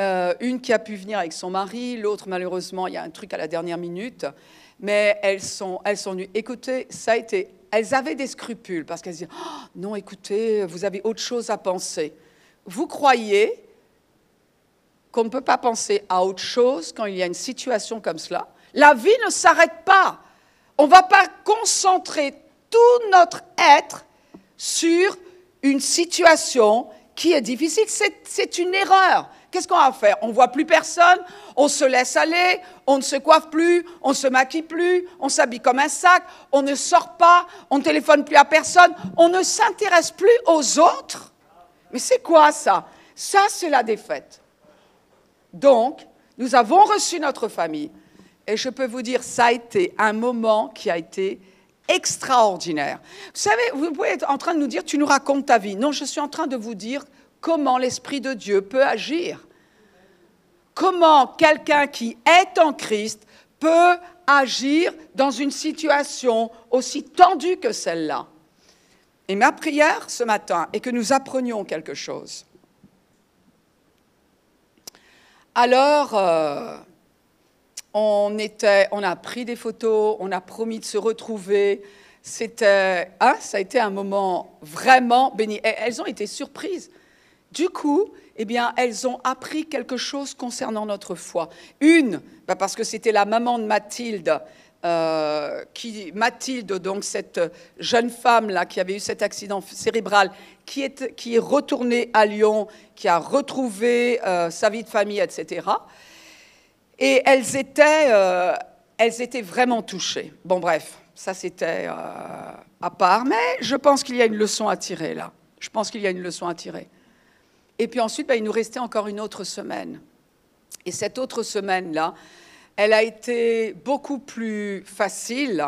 [0.00, 3.10] Euh, une qui a pu venir avec son mari, l'autre, malheureusement, il y a un
[3.10, 4.26] truc à la dernière minute.
[4.80, 6.28] Mais elles sont, elles sont venues.
[6.34, 7.48] Écoutez, ça a été.
[7.70, 11.58] Elles avaient des scrupules parce qu'elles disaient oh, Non, écoutez, vous avez autre chose à
[11.58, 12.12] penser
[12.66, 13.62] vous croyez
[15.12, 18.18] qu'on ne peut pas penser à autre chose quand il y a une situation comme
[18.18, 18.48] cela?
[18.72, 20.20] La vie ne s'arrête pas.
[20.78, 22.34] On ne va pas concentrer
[22.70, 24.04] tout notre être
[24.56, 25.16] sur
[25.62, 27.84] une situation qui est difficile.
[28.24, 29.28] C'est une erreur.
[29.50, 30.16] Qu'est-ce qu'on va faire?
[30.20, 31.20] On ne voit plus personne,
[31.54, 35.28] on se laisse aller, on ne se coiffe plus, on ne se maquille plus, on
[35.28, 39.28] s'habille comme un sac, on ne sort pas, on ne téléphone plus à personne, on
[39.28, 41.32] ne s'intéresse plus aux autres.
[41.92, 42.88] Mais c'est quoi ça?
[43.14, 44.40] Ça, c'est la défaite.
[45.52, 46.04] Donc,
[46.36, 47.92] nous avons reçu notre famille.
[48.46, 51.40] Et je peux vous dire, ça a été un moment qui a été
[51.88, 53.00] extraordinaire.
[53.26, 55.76] Vous savez, vous pouvez être en train de nous dire, tu nous racontes ta vie.
[55.76, 57.04] Non, je suis en train de vous dire
[57.40, 59.46] comment l'Esprit de Dieu peut agir.
[60.74, 63.26] Comment quelqu'un qui est en Christ
[63.60, 68.26] peut agir dans une situation aussi tendue que celle-là.
[69.28, 72.44] Et ma prière ce matin est que nous apprenions quelque chose.
[75.54, 76.76] Alors, euh,
[77.94, 81.82] on, a pris des photos, on a promis de se retrouver.
[82.22, 85.60] C'était, hein, ça a été un moment vraiment béni.
[85.62, 86.90] elles ont été surprises.
[87.52, 91.50] Du coup, eh bien, elles ont appris quelque chose concernant notre foi.
[91.80, 94.40] Une, bah, parce que c'était la maman de Mathilde
[94.84, 97.40] euh, qui, Mathilde, donc cette
[97.78, 100.30] jeune femme là qui avait eu cet accident cérébral,
[100.66, 105.20] qui est, qui est retournée à Lyon, qui a retrouvé euh, sa vie de famille,
[105.20, 105.66] etc.
[106.98, 108.54] Et elles étaient, euh,
[108.98, 110.32] elles étaient vraiment touchées.
[110.44, 114.76] Bon, bref, ça c'était à part, mais je pense qu'il y a une leçon à
[114.76, 115.32] tirer là.
[115.58, 116.88] Je pense qu'il y a une leçon à tirer.
[117.78, 120.00] Et puis ensuite, ben, il nous restait encore une autre semaine.
[120.86, 122.14] Et cette autre semaine-là,
[122.76, 125.64] elle a été beaucoup plus facile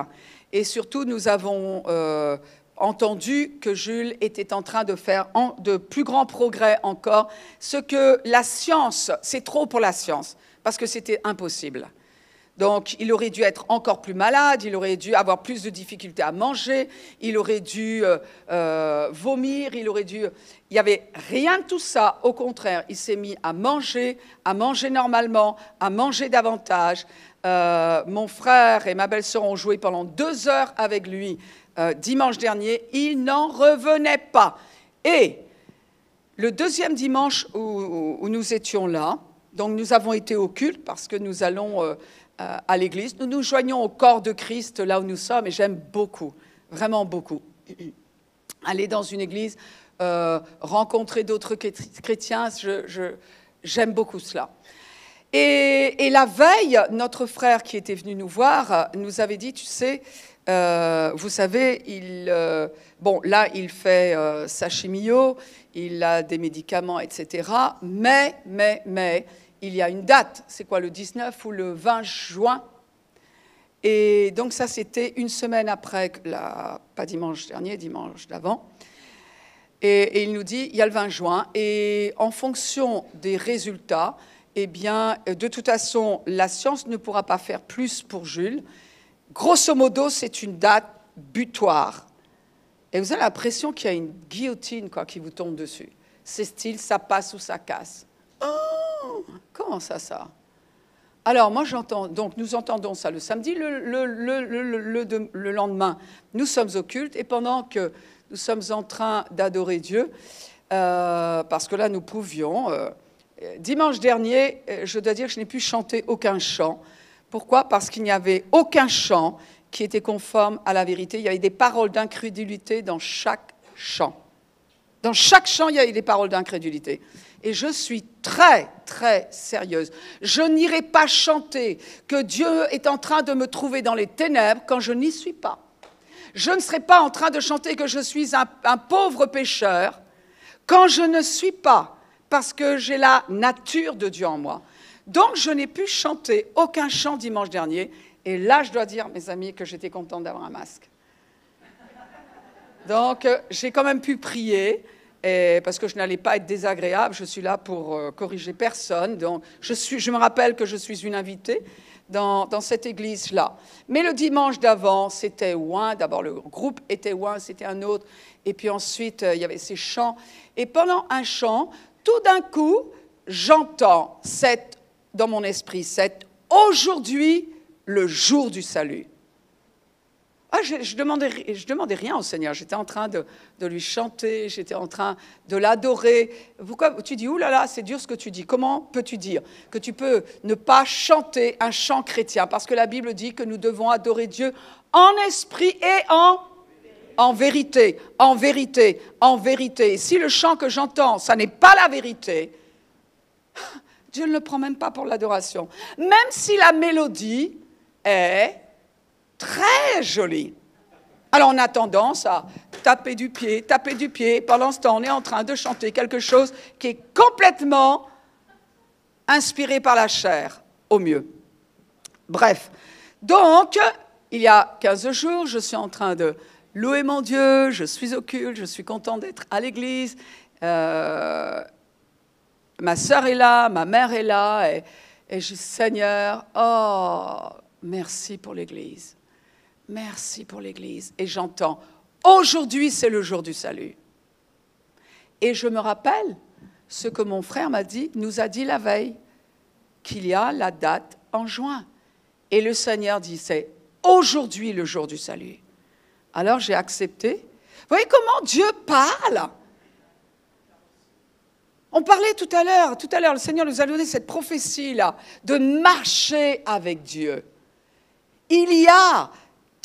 [0.52, 2.36] et surtout nous avons euh,
[2.76, 8.20] entendu que Jules était en train de faire de plus grands progrès encore, ce que
[8.24, 10.36] la science, c'est trop pour la science,
[10.66, 11.88] parce que c'était impossible.
[12.58, 16.24] Donc, il aurait dû être encore plus malade, il aurait dû avoir plus de difficultés
[16.24, 16.88] à manger,
[17.20, 18.18] il aurait dû euh,
[18.50, 20.24] euh, vomir, il aurait dû...
[20.68, 22.18] Il n'y avait rien de tout ça.
[22.24, 27.06] Au contraire, il s'est mis à manger, à manger normalement, à manger davantage.
[27.46, 31.38] Euh, mon frère et ma belle-sœur ont joué pendant deux heures avec lui
[31.98, 32.82] dimanche dernier.
[32.92, 34.58] Il n'en revenait pas.
[35.04, 35.38] Et
[36.34, 39.20] le deuxième dimanche où, où, nous étions là,
[39.56, 41.94] donc nous avons été au culte parce que nous allons euh,
[42.68, 43.18] à l'église.
[43.18, 46.34] Nous nous joignons au corps de Christ là où nous sommes et j'aime beaucoup,
[46.70, 47.40] vraiment beaucoup.
[48.66, 49.56] Aller dans une église,
[50.02, 52.48] euh, rencontrer d'autres chrétiens,
[53.62, 54.50] j'aime beaucoup cela.
[55.32, 60.02] Et, la veille, notre frère qui était venu nous voir nous avait dit, tu sais,
[60.48, 62.32] euh, vous savez, il,
[63.00, 64.14] bon, là, il fait
[64.46, 65.36] sa chimio,
[65.74, 67.50] il a des médicaments, etc.
[67.82, 69.26] Mais, mais, mais,
[69.66, 70.44] il y a une date.
[70.48, 72.64] C'est quoi, le 19 ou le 20 juin
[73.82, 76.12] Et donc ça, c'était une semaine après,
[76.94, 78.68] pas dimanche dernier, dimanche d'avant.
[79.82, 83.36] Et, et, il nous dit, il y a le 20 juin, et en fonction des
[83.36, 84.16] résultats,
[84.54, 88.62] eh bien, de toute façon, la science ne pourra pas faire plus pour Jules.
[89.34, 92.06] Grosso modo, c'est une date butoir.
[92.92, 95.90] Et vous avez l'impression qu'il y a une guillotine quoi, qui vous tombe dessus.
[96.24, 98.06] C'est style, ça passe ou ça casse.
[98.42, 100.28] Oh, comment ça, ça?
[101.24, 105.98] Alors, moi, j'entends, donc nous entendons ça le samedi, le, le, lendemain,
[106.34, 107.92] nous sommes occultes, et pendant que
[108.30, 110.12] nous sommes en train d'adorer Dieu,
[110.72, 112.90] euh, parce que là, nous pouvions, euh,
[113.58, 116.80] dimanche dernier, euh, je dois dire je n'ai pu chanter aucun chant.
[117.28, 117.64] Pourquoi?
[117.64, 119.36] Parce qu'il n'y avait aucun chant
[119.70, 121.18] qui était conforme à la vérité.
[121.18, 124.16] Il y avait des paroles d'incrédulité dans chaque chant.
[125.02, 127.00] Dans chaque chant, il y avait des paroles d'incrédulité.
[127.42, 129.90] Et je suis très, très sérieuse.
[130.22, 134.62] Je n'irai pas chanter que Dieu est en train de me trouver dans les ténèbres
[134.66, 135.58] quand je n'y suis pas.
[136.34, 140.00] Je ne serai pas en train de chanter que je suis un, pauvre pécheur
[140.66, 141.96] quand je ne suis pas,
[142.28, 144.62] parce que j'ai la nature de Dieu en moi.
[145.06, 147.90] Donc, je n'ai pu chanter aucun chant dimanche dernier.
[148.24, 150.90] Et là, je dois dire, mes amis, que j'étais contente d'avoir un masque.
[152.86, 154.84] Donc, euh, j'ai quand même pu prier,
[155.26, 157.14] et, parce que je n'allais pas être désagréable.
[157.14, 159.18] Je suis là pour euh, corriger personne.
[159.18, 161.62] Donc, je, me rappelle que je suis une invitée
[162.08, 163.56] dans, cette église-là.
[163.88, 165.96] Mais le dimanche d'avant, c'était Ouin.
[165.96, 168.06] D'abord, le groupe était Ouin, c'était un autre.
[168.44, 170.16] Et puis ensuite, euh, il y avait ces chants.
[170.56, 171.70] Et pendant un chant,
[172.04, 172.90] tout d'un coup,
[173.26, 174.78] j'entends cette
[175.14, 177.48] dans mon esprit, c'est aujourd'hui
[177.86, 179.06] le jour du salut.
[180.56, 182.54] Ah, je, je, demandais, rien au Seigneur.
[182.54, 183.26] J'étais en train de,
[183.60, 185.16] lui chanter, j'étais en train
[185.48, 186.30] de l'adorer.
[186.66, 188.46] Pourquoi tu dis, oulala, c'est dur ce que tu dis.
[188.46, 192.46] Comment peux-tu dire que tu peux ne pas chanter un chant chrétien?
[192.46, 194.54] Parce que la Bible dit que nous devons adorer Dieu
[194.92, 196.38] en esprit et en,
[197.18, 199.98] en vérité, en vérité, en vérité.
[199.98, 202.52] si le chant que j'entends, ça n'est pas la vérité,
[204.12, 205.68] Dieu ne le prend même pas pour l'adoration.
[205.98, 207.58] Même si la mélodie
[208.04, 208.54] est
[209.38, 210.54] très jolie.
[211.32, 212.46] Alors on a tendance à
[212.82, 214.40] taper du pied, taper du pied.
[214.40, 218.06] Pendant ce temps, on est en train de chanter quelque chose qui est complètement
[219.28, 221.26] inspiré par la chair, au mieux.
[222.28, 222.70] Bref,
[223.22, 223.78] donc,
[224.30, 226.36] il y a 15 jours, je suis en train de
[226.74, 230.16] louer mon Dieu, je suis occulte, je suis content d'être à l'église.
[230.62, 231.62] Euh,
[232.80, 234.84] ma sœur est là, ma mère est là, et,
[235.30, 237.48] je dis, Seigneur, oh,
[237.82, 239.15] merci pour l'Église.
[239.88, 241.14] Merci pour l'Église.
[241.18, 241.80] Et j'entends,
[242.24, 243.96] aujourd'hui c'est le jour du salut.
[245.40, 246.36] Et je me rappelle
[246.88, 249.14] ce que mon frère m'a dit, nous a dit la veille,
[250.02, 251.84] qu'il y a la date en juin.
[252.50, 253.68] Et le Seigneur dit, c'est
[254.02, 255.58] aujourd'hui le jour du salut.
[256.32, 257.34] Alors j'ai accepté.
[257.34, 259.50] Vous voyez comment Dieu parle?
[261.92, 265.16] On parlait tout à l'heure, tout à l'heure, le Seigneur nous a donné cette prophétie-là
[265.44, 267.44] de marcher avec Dieu.
[268.50, 269.30] Il y a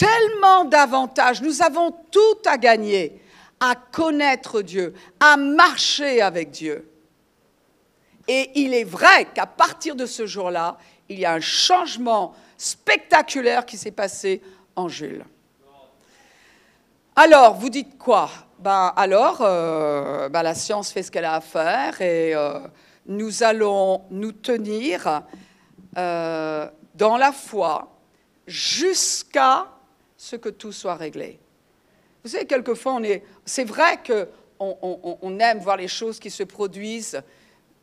[0.01, 1.43] tellement d'avantages.
[1.43, 3.21] Nous avons tout à gagner
[3.59, 6.89] à connaître Dieu, à marcher avec Dieu.
[8.27, 13.63] Et il est vrai qu'à partir de ce jour-là, il y a un changement spectaculaire
[13.63, 14.41] qui s'est passé
[14.75, 15.23] en Jules.
[17.15, 18.29] Alors, vous dites quoi?
[18.57, 22.59] Ben, alors, euh, ben, la science fait ce qu'elle a à faire et euh,
[23.05, 25.21] nous allons nous tenir
[25.97, 27.91] euh, dans la foi
[28.47, 29.67] jusqu'à
[30.21, 31.39] ce que tout soit réglé.
[32.23, 34.77] Vous savez, quelquefois, on est, c'est vrai qu'on
[35.21, 37.19] on, aime voir les choses qui se produisent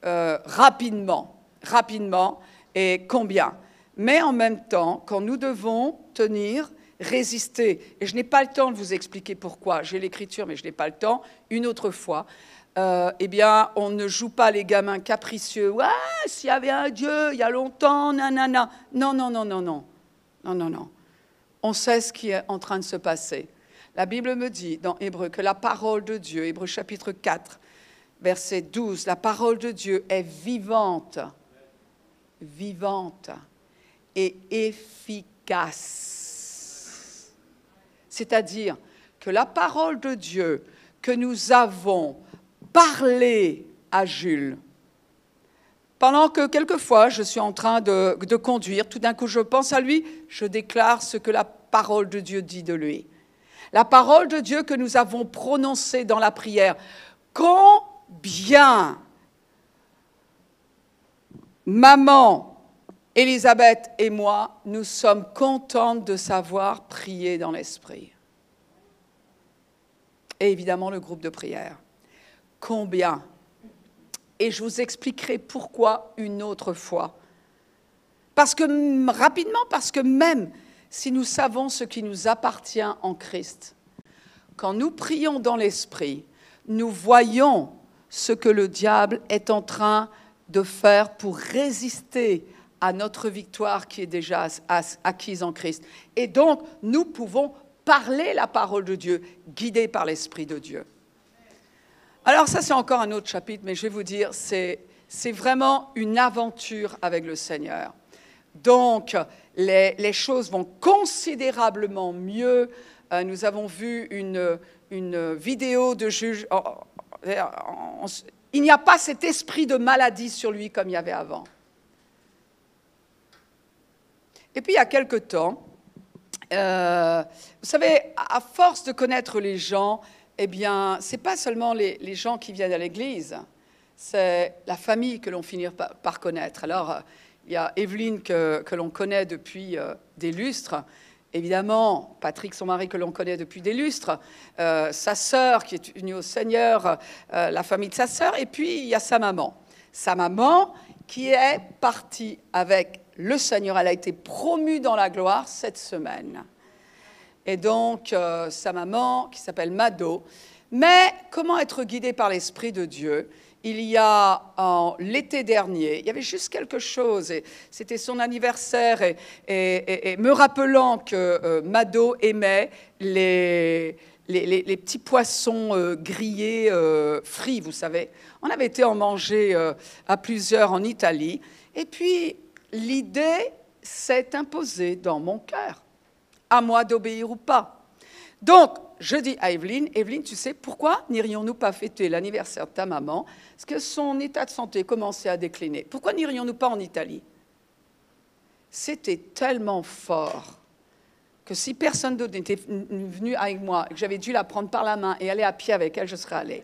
[0.02, 2.40] rapidement, rapidement,
[2.76, 3.56] et combien.
[3.96, 6.70] Mais en même temps, quand nous devons tenir
[7.00, 7.96] résister.
[8.00, 9.82] Et je n'ai pas le temps de vous expliquer pourquoi.
[9.82, 11.22] J'ai l'écriture, mais je n'ai pas le temps.
[11.50, 12.26] Une autre fois,
[12.76, 15.70] euh, eh bien, on ne joue pas les gamins capricieux.
[15.70, 15.86] Ouais,
[16.26, 18.70] s'il y avait un Dieu, il y a longtemps, nanana.
[18.92, 19.84] Non, non, non, non, non.
[20.44, 20.88] Non, non, non.
[21.62, 23.48] On sait ce qui est en train de se passer.
[23.94, 27.58] La Bible me dit dans Hébreu que la parole de Dieu, Hébreu chapitre 4,
[28.20, 31.18] verset 12, la parole de Dieu est vivante,
[32.40, 33.30] vivante
[34.14, 36.18] et efficace
[38.18, 38.76] c'est-à-dire
[39.20, 40.64] que la parole de Dieu
[41.00, 42.16] que nous avons
[42.72, 44.58] parlée à Jules
[45.98, 49.80] Pendant que quelquefois je suis en train de, conduire, tout d'un coup je pense à
[49.80, 53.06] lui, je déclare ce que la parole de Dieu dit de lui.
[53.72, 56.76] La parole de Dieu que nous avons prononcée dans la prière.
[57.34, 58.98] Combien
[61.66, 62.54] maman
[63.14, 68.12] Elisabeth et moi, nous sommes contentes de savoir prier dans l'esprit.
[70.38, 71.78] Et évidemment le groupe de prière.
[72.60, 73.24] Combien
[74.38, 77.18] Et je vous expliquerai pourquoi une autre fois.
[78.34, 80.50] Parce que rapidement, parce que même
[80.90, 83.74] si nous savons ce qui nous appartient en Christ,
[84.56, 86.24] quand nous prions dans l'esprit,
[86.66, 87.70] nous voyons
[88.10, 90.08] ce que le diable est en train
[90.48, 92.46] de faire pour résister
[92.80, 94.46] à notre victoire qui est déjà
[95.04, 95.84] acquise en Christ.
[96.16, 97.52] Et donc, nous pouvons
[97.84, 100.84] parler la parole de Dieu, guidés par l'Esprit de Dieu.
[102.28, 104.80] Alors ça, c'est encore un autre chapitre, mais je vais vous dire, c'est,
[105.32, 107.94] vraiment une aventure avec le Seigneur.
[108.54, 109.16] Donc,
[109.56, 112.70] les, les choses vont considérablement mieux.
[113.14, 114.58] Euh, nous avons vu une,
[114.90, 116.46] une vidéo de juge.
[116.50, 116.60] Oh,
[117.26, 118.06] oh,
[118.52, 121.44] il n'y a pas cet esprit de maladie sur lui comme il y avait avant.
[124.54, 125.62] Et puis il y a quelque temps,
[126.52, 127.24] euh,
[127.62, 130.02] vous savez, à force de connaître les gens,
[130.38, 133.36] eh bien, ce n'est pas seulement les, gens qui viennent à l'église,
[133.96, 135.68] c'est la famille que l'on finit
[136.02, 136.64] par, connaître.
[136.64, 137.00] Alors, euh,
[137.46, 140.84] il y a Evelyne que, l'on connaît depuis euh, des lustres.
[141.32, 144.18] Évidemment, Patrick, son mari, que l'on connaît depuis des lustres,
[144.56, 146.98] sa sœur qui est unie au Seigneur,
[147.30, 149.54] la famille de sa sœur, et puis il y a sa maman.
[149.92, 150.72] Sa maman
[151.06, 156.44] qui est partie avec le Seigneur, elle a été promue dans la gloire cette semaine.
[157.48, 160.22] Et donc, euh, sa maman, qui s'appelle Mado.
[160.70, 163.30] Mais comment être guidé par l'Esprit de Dieu?
[163.64, 164.42] Il y a
[164.98, 169.00] l'été dernier, il y avait juste quelque chose, et c'était son anniversaire,
[169.48, 172.70] et, me rappelant que euh, Mado aimait
[173.00, 173.96] les,
[174.28, 176.70] les, petits poissons euh, grillés
[177.24, 178.10] frits, vous savez.
[178.42, 179.56] On avait été en manger
[180.06, 181.40] à plusieurs en Italie,
[181.74, 182.36] et puis
[182.72, 185.82] l'idée s'est imposée dans mon cœur.
[186.50, 187.84] À moi d'obéir ou pas.
[188.40, 192.86] Donc, je dis à Evelyne, Evelyne, tu sais, pourquoi n'irions-nous pas fêter l'anniversaire de ta
[192.86, 195.84] maman Parce que son état de santé commençait à décliner.
[195.84, 197.22] Pourquoi n'irions-nous pas en Italie?
[198.70, 200.58] C'était tellement fort
[201.44, 204.96] que si personne d'autre n'était venu avec moi, que j'avais dû la prendre par la
[204.96, 206.62] main et aller à pied avec elle, je serais allée.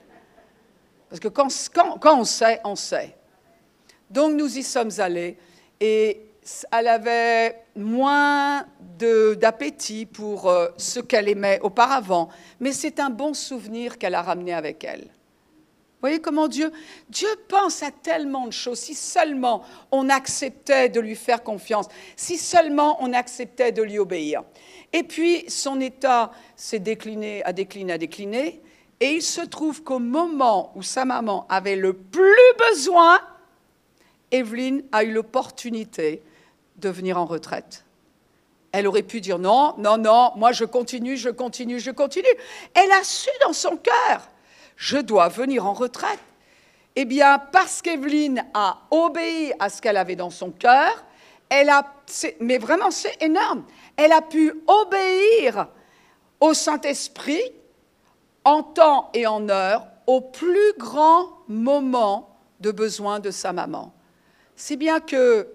[1.08, 1.48] Parce que quand,
[2.00, 3.16] quand on sait, on sait.
[4.10, 5.38] Donc nous y sommes allés
[5.80, 6.20] et
[6.72, 8.66] elle avait moins
[8.98, 12.28] d'appétit pour euh, ce qu'elle aimait auparavant,
[12.60, 15.02] mais c'est un bon souvenir qu'elle a ramené avec elle.
[15.02, 16.70] Vous voyez comment Dieu,
[17.08, 18.78] Dieu pense à tellement de choses.
[18.78, 24.42] Si seulement on acceptait de lui faire confiance, si seulement on acceptait de lui obéir.
[24.92, 28.60] Et puis son état s'est décliné, a décliné, a décliné,
[29.00, 33.18] et il se trouve qu'au moment où sa maman avait le plus besoin,
[34.30, 36.22] Evelyne a eu l'opportunité
[36.76, 37.84] de venir en retraite.
[38.72, 42.26] Elle aurait pu dire non, non, non, moi je continue, je continue, je continue.
[42.74, 44.28] Elle a su dans son cœur,
[44.76, 46.18] je dois venir en retraite.
[46.96, 51.04] Eh bien, parce qu'Evelyne a obéi à ce qu'elle avait dans son cœur,
[51.48, 51.92] elle a,
[52.40, 53.64] mais vraiment c'est énorme,
[53.96, 55.68] elle a pu obéir
[56.40, 57.42] au Saint-Esprit
[58.44, 63.92] en temps et en heure au plus grand moment de besoin de sa maman.
[64.56, 65.48] Si bien que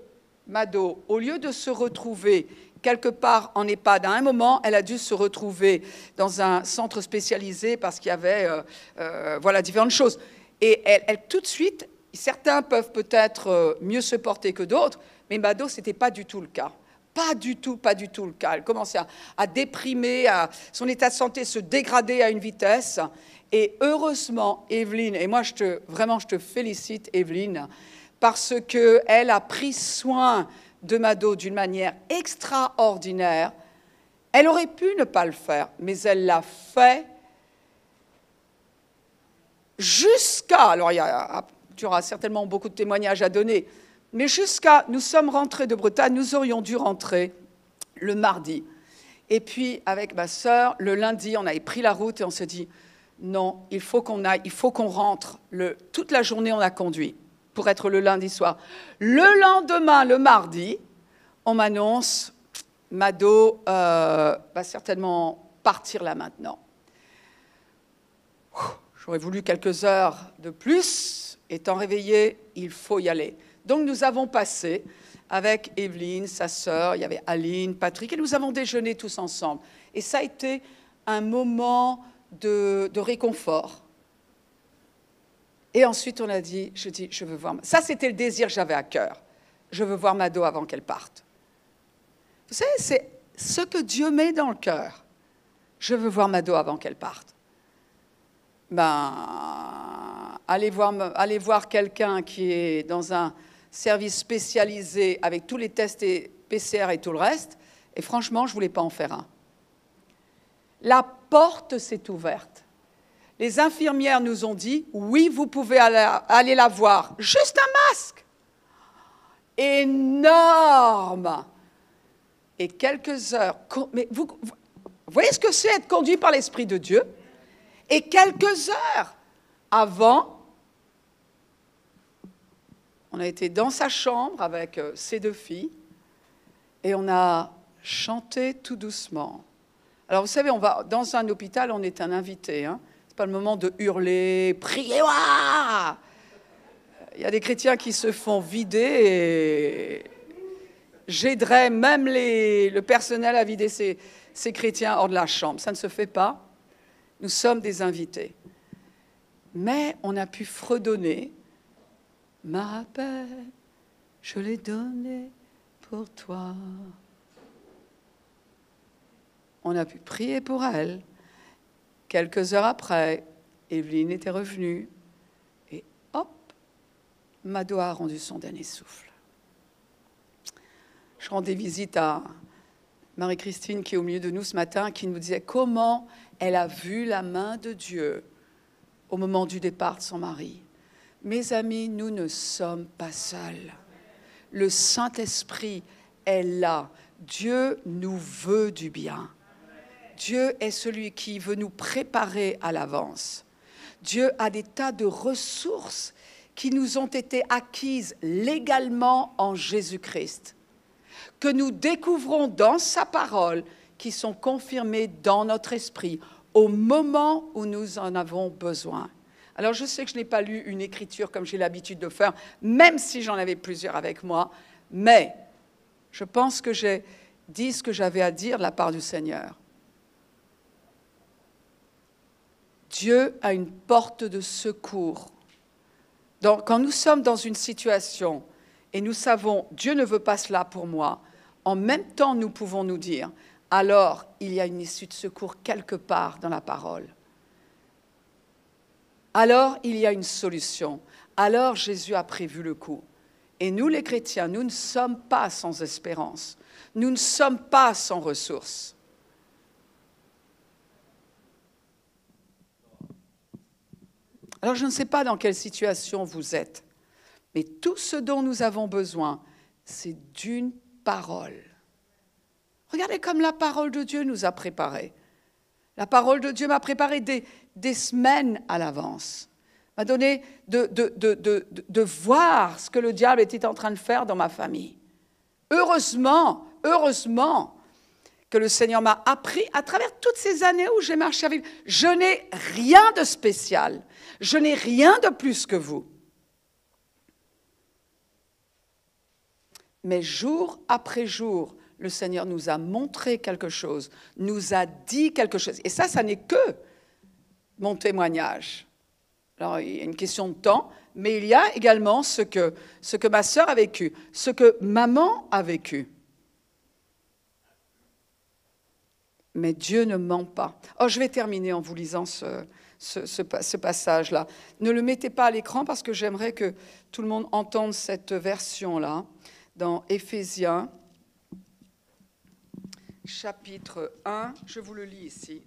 [0.49, 2.47] Mado, au lieu de se retrouver
[2.81, 5.83] quelque part en EHPAD, à un moment, elle a dû se retrouver
[6.17, 8.61] dans un centre spécialisé parce qu'il y avait euh,
[8.99, 10.19] euh, voilà, différentes choses.
[10.59, 15.37] Et elle, tout de suite, certains peuvent peut-être euh, mieux se porter que d'autres, mais
[15.37, 16.71] Mado, ce n'était pas du tout le cas.
[17.13, 18.53] Pas du tout, pas du tout le cas.
[18.55, 18.99] Elle commençait
[19.37, 22.99] à, déprimer, à, son état de santé se dégrader à une vitesse.
[23.51, 27.67] Et heureusement, Evelyne, et moi je te, vraiment je te félicite, Evelyne,
[28.19, 30.47] parce qu'elle a pris soin
[30.83, 33.51] de Mado d'une manière extraordinaire.
[34.31, 37.05] Elle aurait pu ne pas le faire, mais elle l'a fait
[39.77, 41.45] jusqu'à, alors il y a,
[41.75, 43.65] tu auras certainement beaucoup de témoignages à donner,
[44.11, 47.33] mais jusqu'à, nous sommes rentrés de Bretagne, nous aurions dû rentrer
[47.95, 48.63] le mardi.
[49.29, 52.47] Et puis, avec ma sœur, le lundi, on avait pris la route et on s'est
[52.47, 52.67] dit,
[53.19, 55.37] non, il faut qu'on aille, il faut qu'on rentre.
[55.91, 57.15] Toute la journée, on a conduit
[57.59, 58.57] pour être le lundi soir.
[58.99, 60.77] Le lendemain, le mardi,
[61.43, 62.31] on m'annonce,
[62.89, 66.57] Mado euh, va certainement partir là maintenant.
[68.95, 71.37] J'aurais voulu quelques heures de plus.
[71.49, 73.35] Étant réveillé, il faut y aller.
[73.65, 74.85] Donc nous avons passé
[75.29, 79.59] avec Evelyne, sa sœur, il y avait Aline, Patrick, et nous avons déjeuné tous ensemble.
[79.93, 80.61] Et ça a été
[81.05, 82.05] un moment
[82.39, 83.83] de, réconfort.
[85.73, 87.55] Et ensuite, on a dit, je dis, je veux voir.
[87.61, 89.21] Ça, c'était le désir que j'avais à cœur.
[89.71, 91.23] Je veux voir Mado avant qu'elle parte.
[92.47, 95.03] Vous savez, c'est ce que Dieu met dans le cœur.
[95.77, 97.35] Je veux voir Mado avant qu'elle parte.
[98.71, 103.33] Ben, allez voir, allez voir quelqu'un qui est dans un
[103.71, 107.57] service spécialisé avec tous les tests et PCR et tout le reste.
[107.95, 109.27] Et franchement, je ne voulais pas en faire un.
[110.81, 112.63] La porte s'est ouverte.
[113.39, 117.15] Les infirmières nous ont dit, oui, vous pouvez aller, la voir.
[117.17, 118.25] Juste un masque.
[119.57, 121.45] Énorme.
[122.57, 123.55] Et quelques heures,
[123.93, 124.27] mais vous,
[125.07, 127.03] voyez ce que c'est être conduit par l'Esprit de Dieu?
[127.89, 129.15] Et quelques heures
[129.71, 130.41] avant,
[133.11, 135.71] on a été dans sa chambre avec euh, ses deux filles
[136.83, 139.43] et on a chanté tout doucement.
[140.07, 142.65] Alors vous savez, on va dans un hôpital, on est un invité.
[142.65, 142.79] Hein.
[143.19, 145.01] Pas le moment de hurler, prier.
[147.15, 150.03] Il y a des chrétiens qui se font vider et
[151.05, 153.97] j'aiderais même le personnel à vider ces,
[154.33, 155.59] ces chrétiens hors de la chambre.
[155.59, 156.47] Ça ne se fait pas.
[157.19, 158.33] Nous sommes des invités.
[159.53, 161.33] Mais on a pu fredonner
[162.45, 163.25] ma paix,
[164.21, 165.29] je l'ai donnée
[165.81, 166.55] pour toi
[169.63, 171.01] on a pu prier pour elle.
[172.09, 173.23] Quelques heures après,
[173.69, 174.89] Evelyne était revenue
[175.71, 175.83] et
[176.13, 176.27] hop,
[177.43, 179.11] Mado a rendu son dernier souffle.
[181.19, 182.23] Je rendais visite à
[183.15, 186.07] Marie-Christine qui est au milieu de nous ce matin, qui nous disait comment
[186.39, 188.23] elle a vu la main de Dieu
[189.09, 190.63] au moment du départ de son mari.
[191.23, 193.73] Mes amis, nous ne sommes pas seuls.
[194.51, 195.83] Le Saint-Esprit
[196.25, 196.89] est là.
[197.19, 199.29] Dieu nous veut du bien.
[200.19, 203.45] Dieu est celui qui veut nous préparer à l'avance.
[204.01, 206.13] Dieu a des tas de ressources
[206.55, 210.57] qui nous ont été acquises légalement en Jésus-Christ,
[211.39, 213.63] que nous découvrons dans sa parole,
[213.97, 216.19] qui sont confirmées dans notre esprit
[216.53, 219.09] au moment où nous en avons besoin.
[219.55, 222.33] Alors je sais que je n'ai pas lu une écriture comme j'ai l'habitude de faire,
[222.61, 224.51] même si j'en avais plusieurs avec moi,
[224.91, 225.33] mais
[226.11, 227.03] je pense que j'ai
[227.47, 229.55] dit ce que j'avais à dire de la part du Seigneur.
[232.89, 235.27] Dieu a une porte de secours.
[236.41, 238.43] Donc, quand nous sommes dans une situation
[238.93, 241.21] et nous savons, Dieu ne veut pas cela pour moi,
[241.65, 243.31] en même temps, nous pouvons nous dire,
[243.69, 247.07] alors il y a une issue de secours quelque part dans la parole.
[249.33, 250.99] Alors il y a une solution.
[251.37, 253.03] Alors Jésus a prévu le coup.
[253.59, 256.57] Et nous, les chrétiens, nous ne sommes pas sans espérance.
[256.95, 258.95] Nous ne sommes pas sans ressources.
[264.61, 266.83] Alors je ne sais pas dans quelle situation vous êtes,
[267.55, 269.41] mais tout ce dont nous avons besoin,
[269.85, 270.71] c'est d'une
[271.03, 271.63] parole.
[272.89, 275.13] Regardez comme la parole de Dieu nous a préparés.
[275.97, 279.49] La parole de Dieu m'a préparé des, semaines à l'avance,
[279.97, 284.49] m'a donné de, voir ce que le diable était en train de faire dans ma
[284.49, 284.97] famille.
[285.71, 287.75] Heureusement, heureusement,
[288.49, 291.63] que le Seigneur m'a appris à travers toutes ces années où j'ai marché avec.
[291.85, 294.01] Je n'ai rien de spécial.
[294.39, 296.05] Je n'ai rien de plus que vous.
[300.03, 305.57] Mais jour après jour, le Seigneur nous a montré quelque chose, nous a dit quelque
[305.57, 305.81] chose.
[305.83, 306.55] Et ça, ça n'est que
[307.77, 308.87] mon témoignage.
[309.59, 312.73] Alors, il y a une question de temps, mais il y a également ce que,
[313.01, 316.07] ce que ma sœur a vécu, ce que maman a vécu.
[319.59, 320.79] mais Dieu ne ment pas.
[320.99, 322.65] Oh, je vais terminer en vous lisant ce,
[322.99, 324.45] ce, passage-là.
[324.81, 326.73] Ne le mettez pas à l'écran parce que j'aimerais que
[327.11, 329.25] tout le monde entende cette version-là
[329.77, 330.91] dans Éphésiens,
[333.25, 334.53] chapitre 1.
[334.65, 335.63] Je vous le lis ici.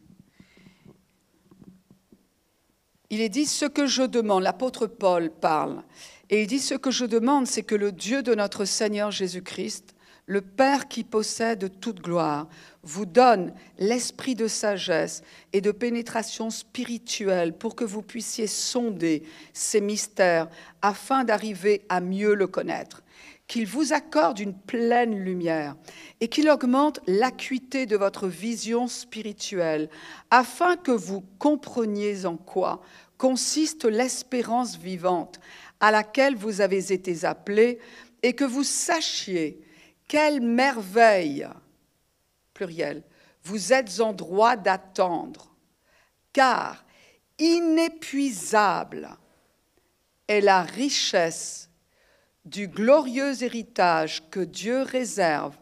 [3.08, 5.82] Il est dit ce que je demande, l'apôtre Paul parle,
[6.30, 9.94] et il dit ce que je demande, c'est que le Dieu de notre Seigneur Jésus-Christ,
[10.26, 12.48] le Père qui possède toute gloire,
[12.82, 19.80] vous donne l'esprit de sagesse et de pénétration spirituelle pour que vous puissiez sonder ces
[19.80, 20.48] mystères
[20.80, 23.02] afin d'arriver à mieux le connaître,
[23.46, 25.76] qu'il vous accorde une pleine lumière
[26.20, 29.88] et qu'il augmente l'acuité de votre vision spirituelle
[30.30, 32.80] afin que vous compreniez en quoi
[33.18, 35.40] consiste l'espérance vivante
[35.78, 37.78] à laquelle vous avez été appelés
[38.22, 39.60] et que vous sachiez
[40.12, 41.48] quelle merveille,
[42.52, 43.02] pluriel,
[43.44, 45.56] vous êtes en droit d'attendre,
[46.34, 46.84] car
[47.38, 49.08] inépuisable
[50.28, 51.70] est la richesse
[52.44, 55.56] du glorieux héritage que Dieu réserve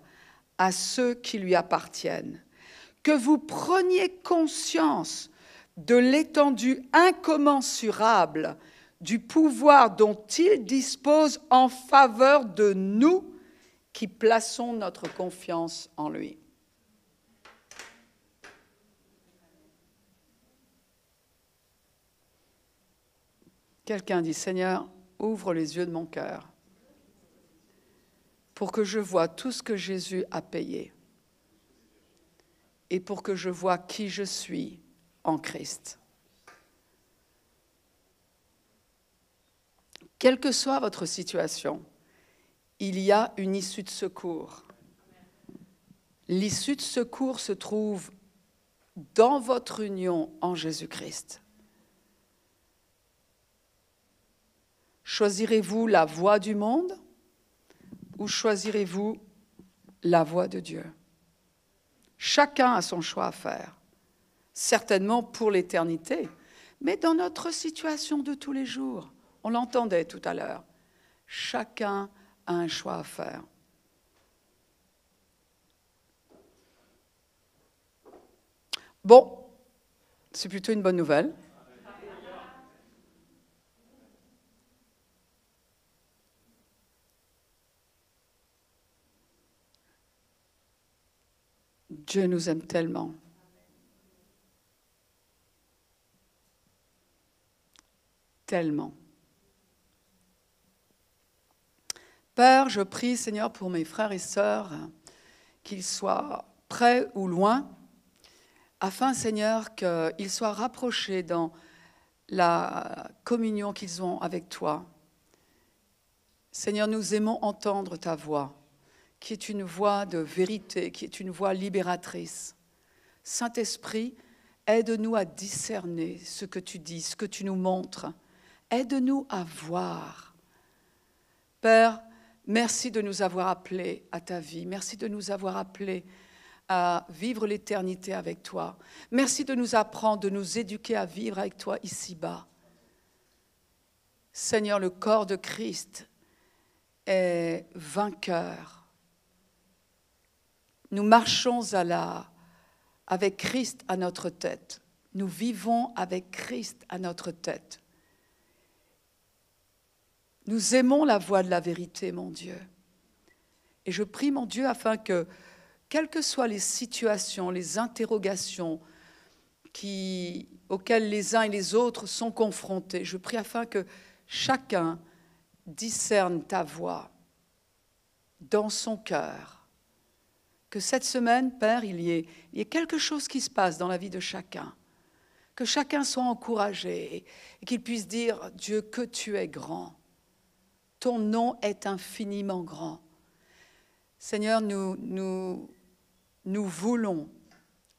[0.59, 2.43] à ceux qui lui appartiennent.
[3.05, 5.31] Que vous preniez conscience
[5.77, 8.57] de l'étendue incommensurable
[9.01, 13.31] du pouvoir dont il dispose en faveur de nous
[13.93, 16.39] qui plaçons notre confiance en lui.
[23.85, 24.89] Quelqu'un dit, Seigneur,
[25.19, 26.49] ouvre les yeux de mon cœur
[28.55, 30.93] pour que je vois tout ce que Jésus a payé
[32.91, 34.81] et pour que je vois qui je suis
[35.25, 35.99] en Christ.
[40.19, 41.83] Quelle que soit votre situation,
[42.81, 44.65] il y a une issue de secours.
[46.29, 48.11] L'issue de secours se trouve
[49.15, 51.43] dans votre union en Jésus-Christ.
[55.05, 56.99] Choisirez-vous la voie du monde
[58.19, 59.19] ou choisirez-vous
[60.03, 60.85] la voie de Dieu?
[62.17, 63.77] Chacun a son choix à faire,
[64.53, 66.29] certainement pour l'éternité,
[66.81, 69.13] mais dans notre situation de tous les jours.
[69.43, 70.65] On l'entendait tout à l'heure.
[71.27, 72.11] Chacun
[72.55, 73.43] un choix à faire.
[79.05, 79.47] Bon,
[80.33, 81.33] c'est plutôt une bonne nouvelle.
[91.89, 93.15] Dieu nous aime tellement.
[98.47, 98.93] Tellement.
[102.41, 104.71] Père, je prie, Seigneur, pour mes frères et sœurs,
[105.63, 107.69] qu'ils soient près ou loin,
[108.81, 111.53] afin, Seigneur, qu'ils soient rapprochés dans
[112.31, 114.87] la communion qu'ils ont avec toi.
[116.51, 118.55] Seigneur, nous aimons entendre ta voix,
[119.21, 122.57] qui est une voix de vérité, qui est une voix libératrice.
[123.23, 124.15] Saint-Esprit,
[124.67, 128.07] aide-nous à discerner ce que tu dis, ce que tu nous montres.
[128.71, 130.35] Aide-nous à voir.
[131.61, 132.01] Père,
[132.47, 134.67] Merci de nous avoir appelés à ta vie.
[134.67, 136.05] Merci de nous avoir appelés
[136.69, 138.79] à vivre l'éternité avec toi.
[139.11, 142.47] Merci de nous apprendre, de nous éduquer à vivre avec toi ici-bas.
[144.33, 146.09] Seigneur, le corps de Christ
[147.07, 148.87] est vainqueur.
[150.93, 152.31] Nous marchons à la,
[153.07, 154.81] avec Christ à notre tête.
[155.15, 157.80] Nous vivons avec Christ à notre tête.
[160.51, 162.59] Nous aimons la voix de la vérité, mon Dieu.
[163.87, 165.29] Et je prie, mon Dieu, afin que,
[165.89, 168.81] quelles que soient les situations, les interrogations
[170.69, 173.87] auxquelles les uns et les autres sont confrontés, je prie afin que
[174.27, 174.99] chacun
[175.67, 177.13] discerne ta voix
[178.41, 179.69] dans son cœur.
[180.69, 183.87] Que cette semaine, Père, il y, il y ait quelque chose qui se passe dans
[183.87, 184.75] la vie de chacun.
[185.55, 187.25] Que chacun soit encouragé
[187.63, 190.00] et qu'il puisse dire, Dieu, que tu es grand
[191.01, 193.01] ton nom est infiniment grand.
[194.19, 195.71] Seigneur, nous, nous,
[196.45, 197.29] nous voulons,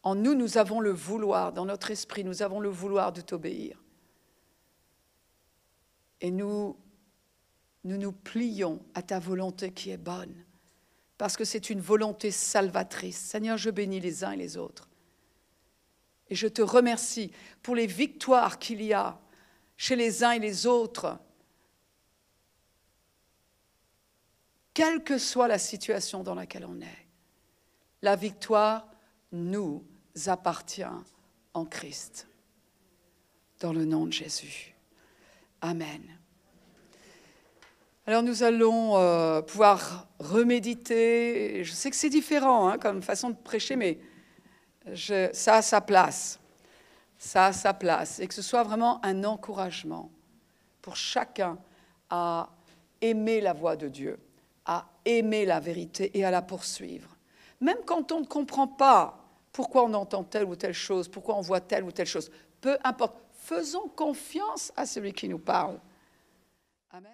[0.03, 3.83] en nous, nous avons le vouloir, dans notre esprit, nous avons le vouloir de t'obéir.
[6.21, 6.77] Et nous,
[7.83, 10.35] nous nous plions à ta volonté qui est bonne,
[11.17, 13.17] parce que c'est une volonté salvatrice.
[13.17, 14.87] Seigneur, je bénis les uns et les autres.
[16.29, 17.31] Et je te remercie
[17.63, 19.19] pour les victoires qu'il y a
[19.75, 21.17] chez les uns et les autres
[24.73, 27.07] quelle que soit la situation dans laquelle on est.
[28.01, 28.87] La victoire
[29.31, 29.83] nous
[30.27, 30.83] appartient
[31.53, 32.27] en Christ.
[33.59, 34.73] Dans le nom de Jésus.
[35.61, 36.01] Amen.
[38.07, 41.63] Alors nous allons euh, pouvoir reméditer.
[41.63, 43.99] Je sais que c'est différent hein, comme façon de prêcher, mais
[44.95, 46.39] ça a sa place.
[47.19, 48.19] Ça a sa place.
[48.19, 50.11] Et que ce soit vraiment un encouragement
[50.81, 51.59] pour chacun
[52.09, 52.49] à
[53.01, 54.17] aimer la voix de Dieu
[54.65, 57.15] à aimer la vérité et à la poursuivre.
[57.59, 59.17] Même quand on ne comprend pas
[59.51, 62.31] pourquoi on entend telle ou telle chose, pourquoi on voit telle ou telle chose,
[62.61, 65.79] peu importe, faisons confiance à celui qui nous parle.
[66.91, 67.11] Amen.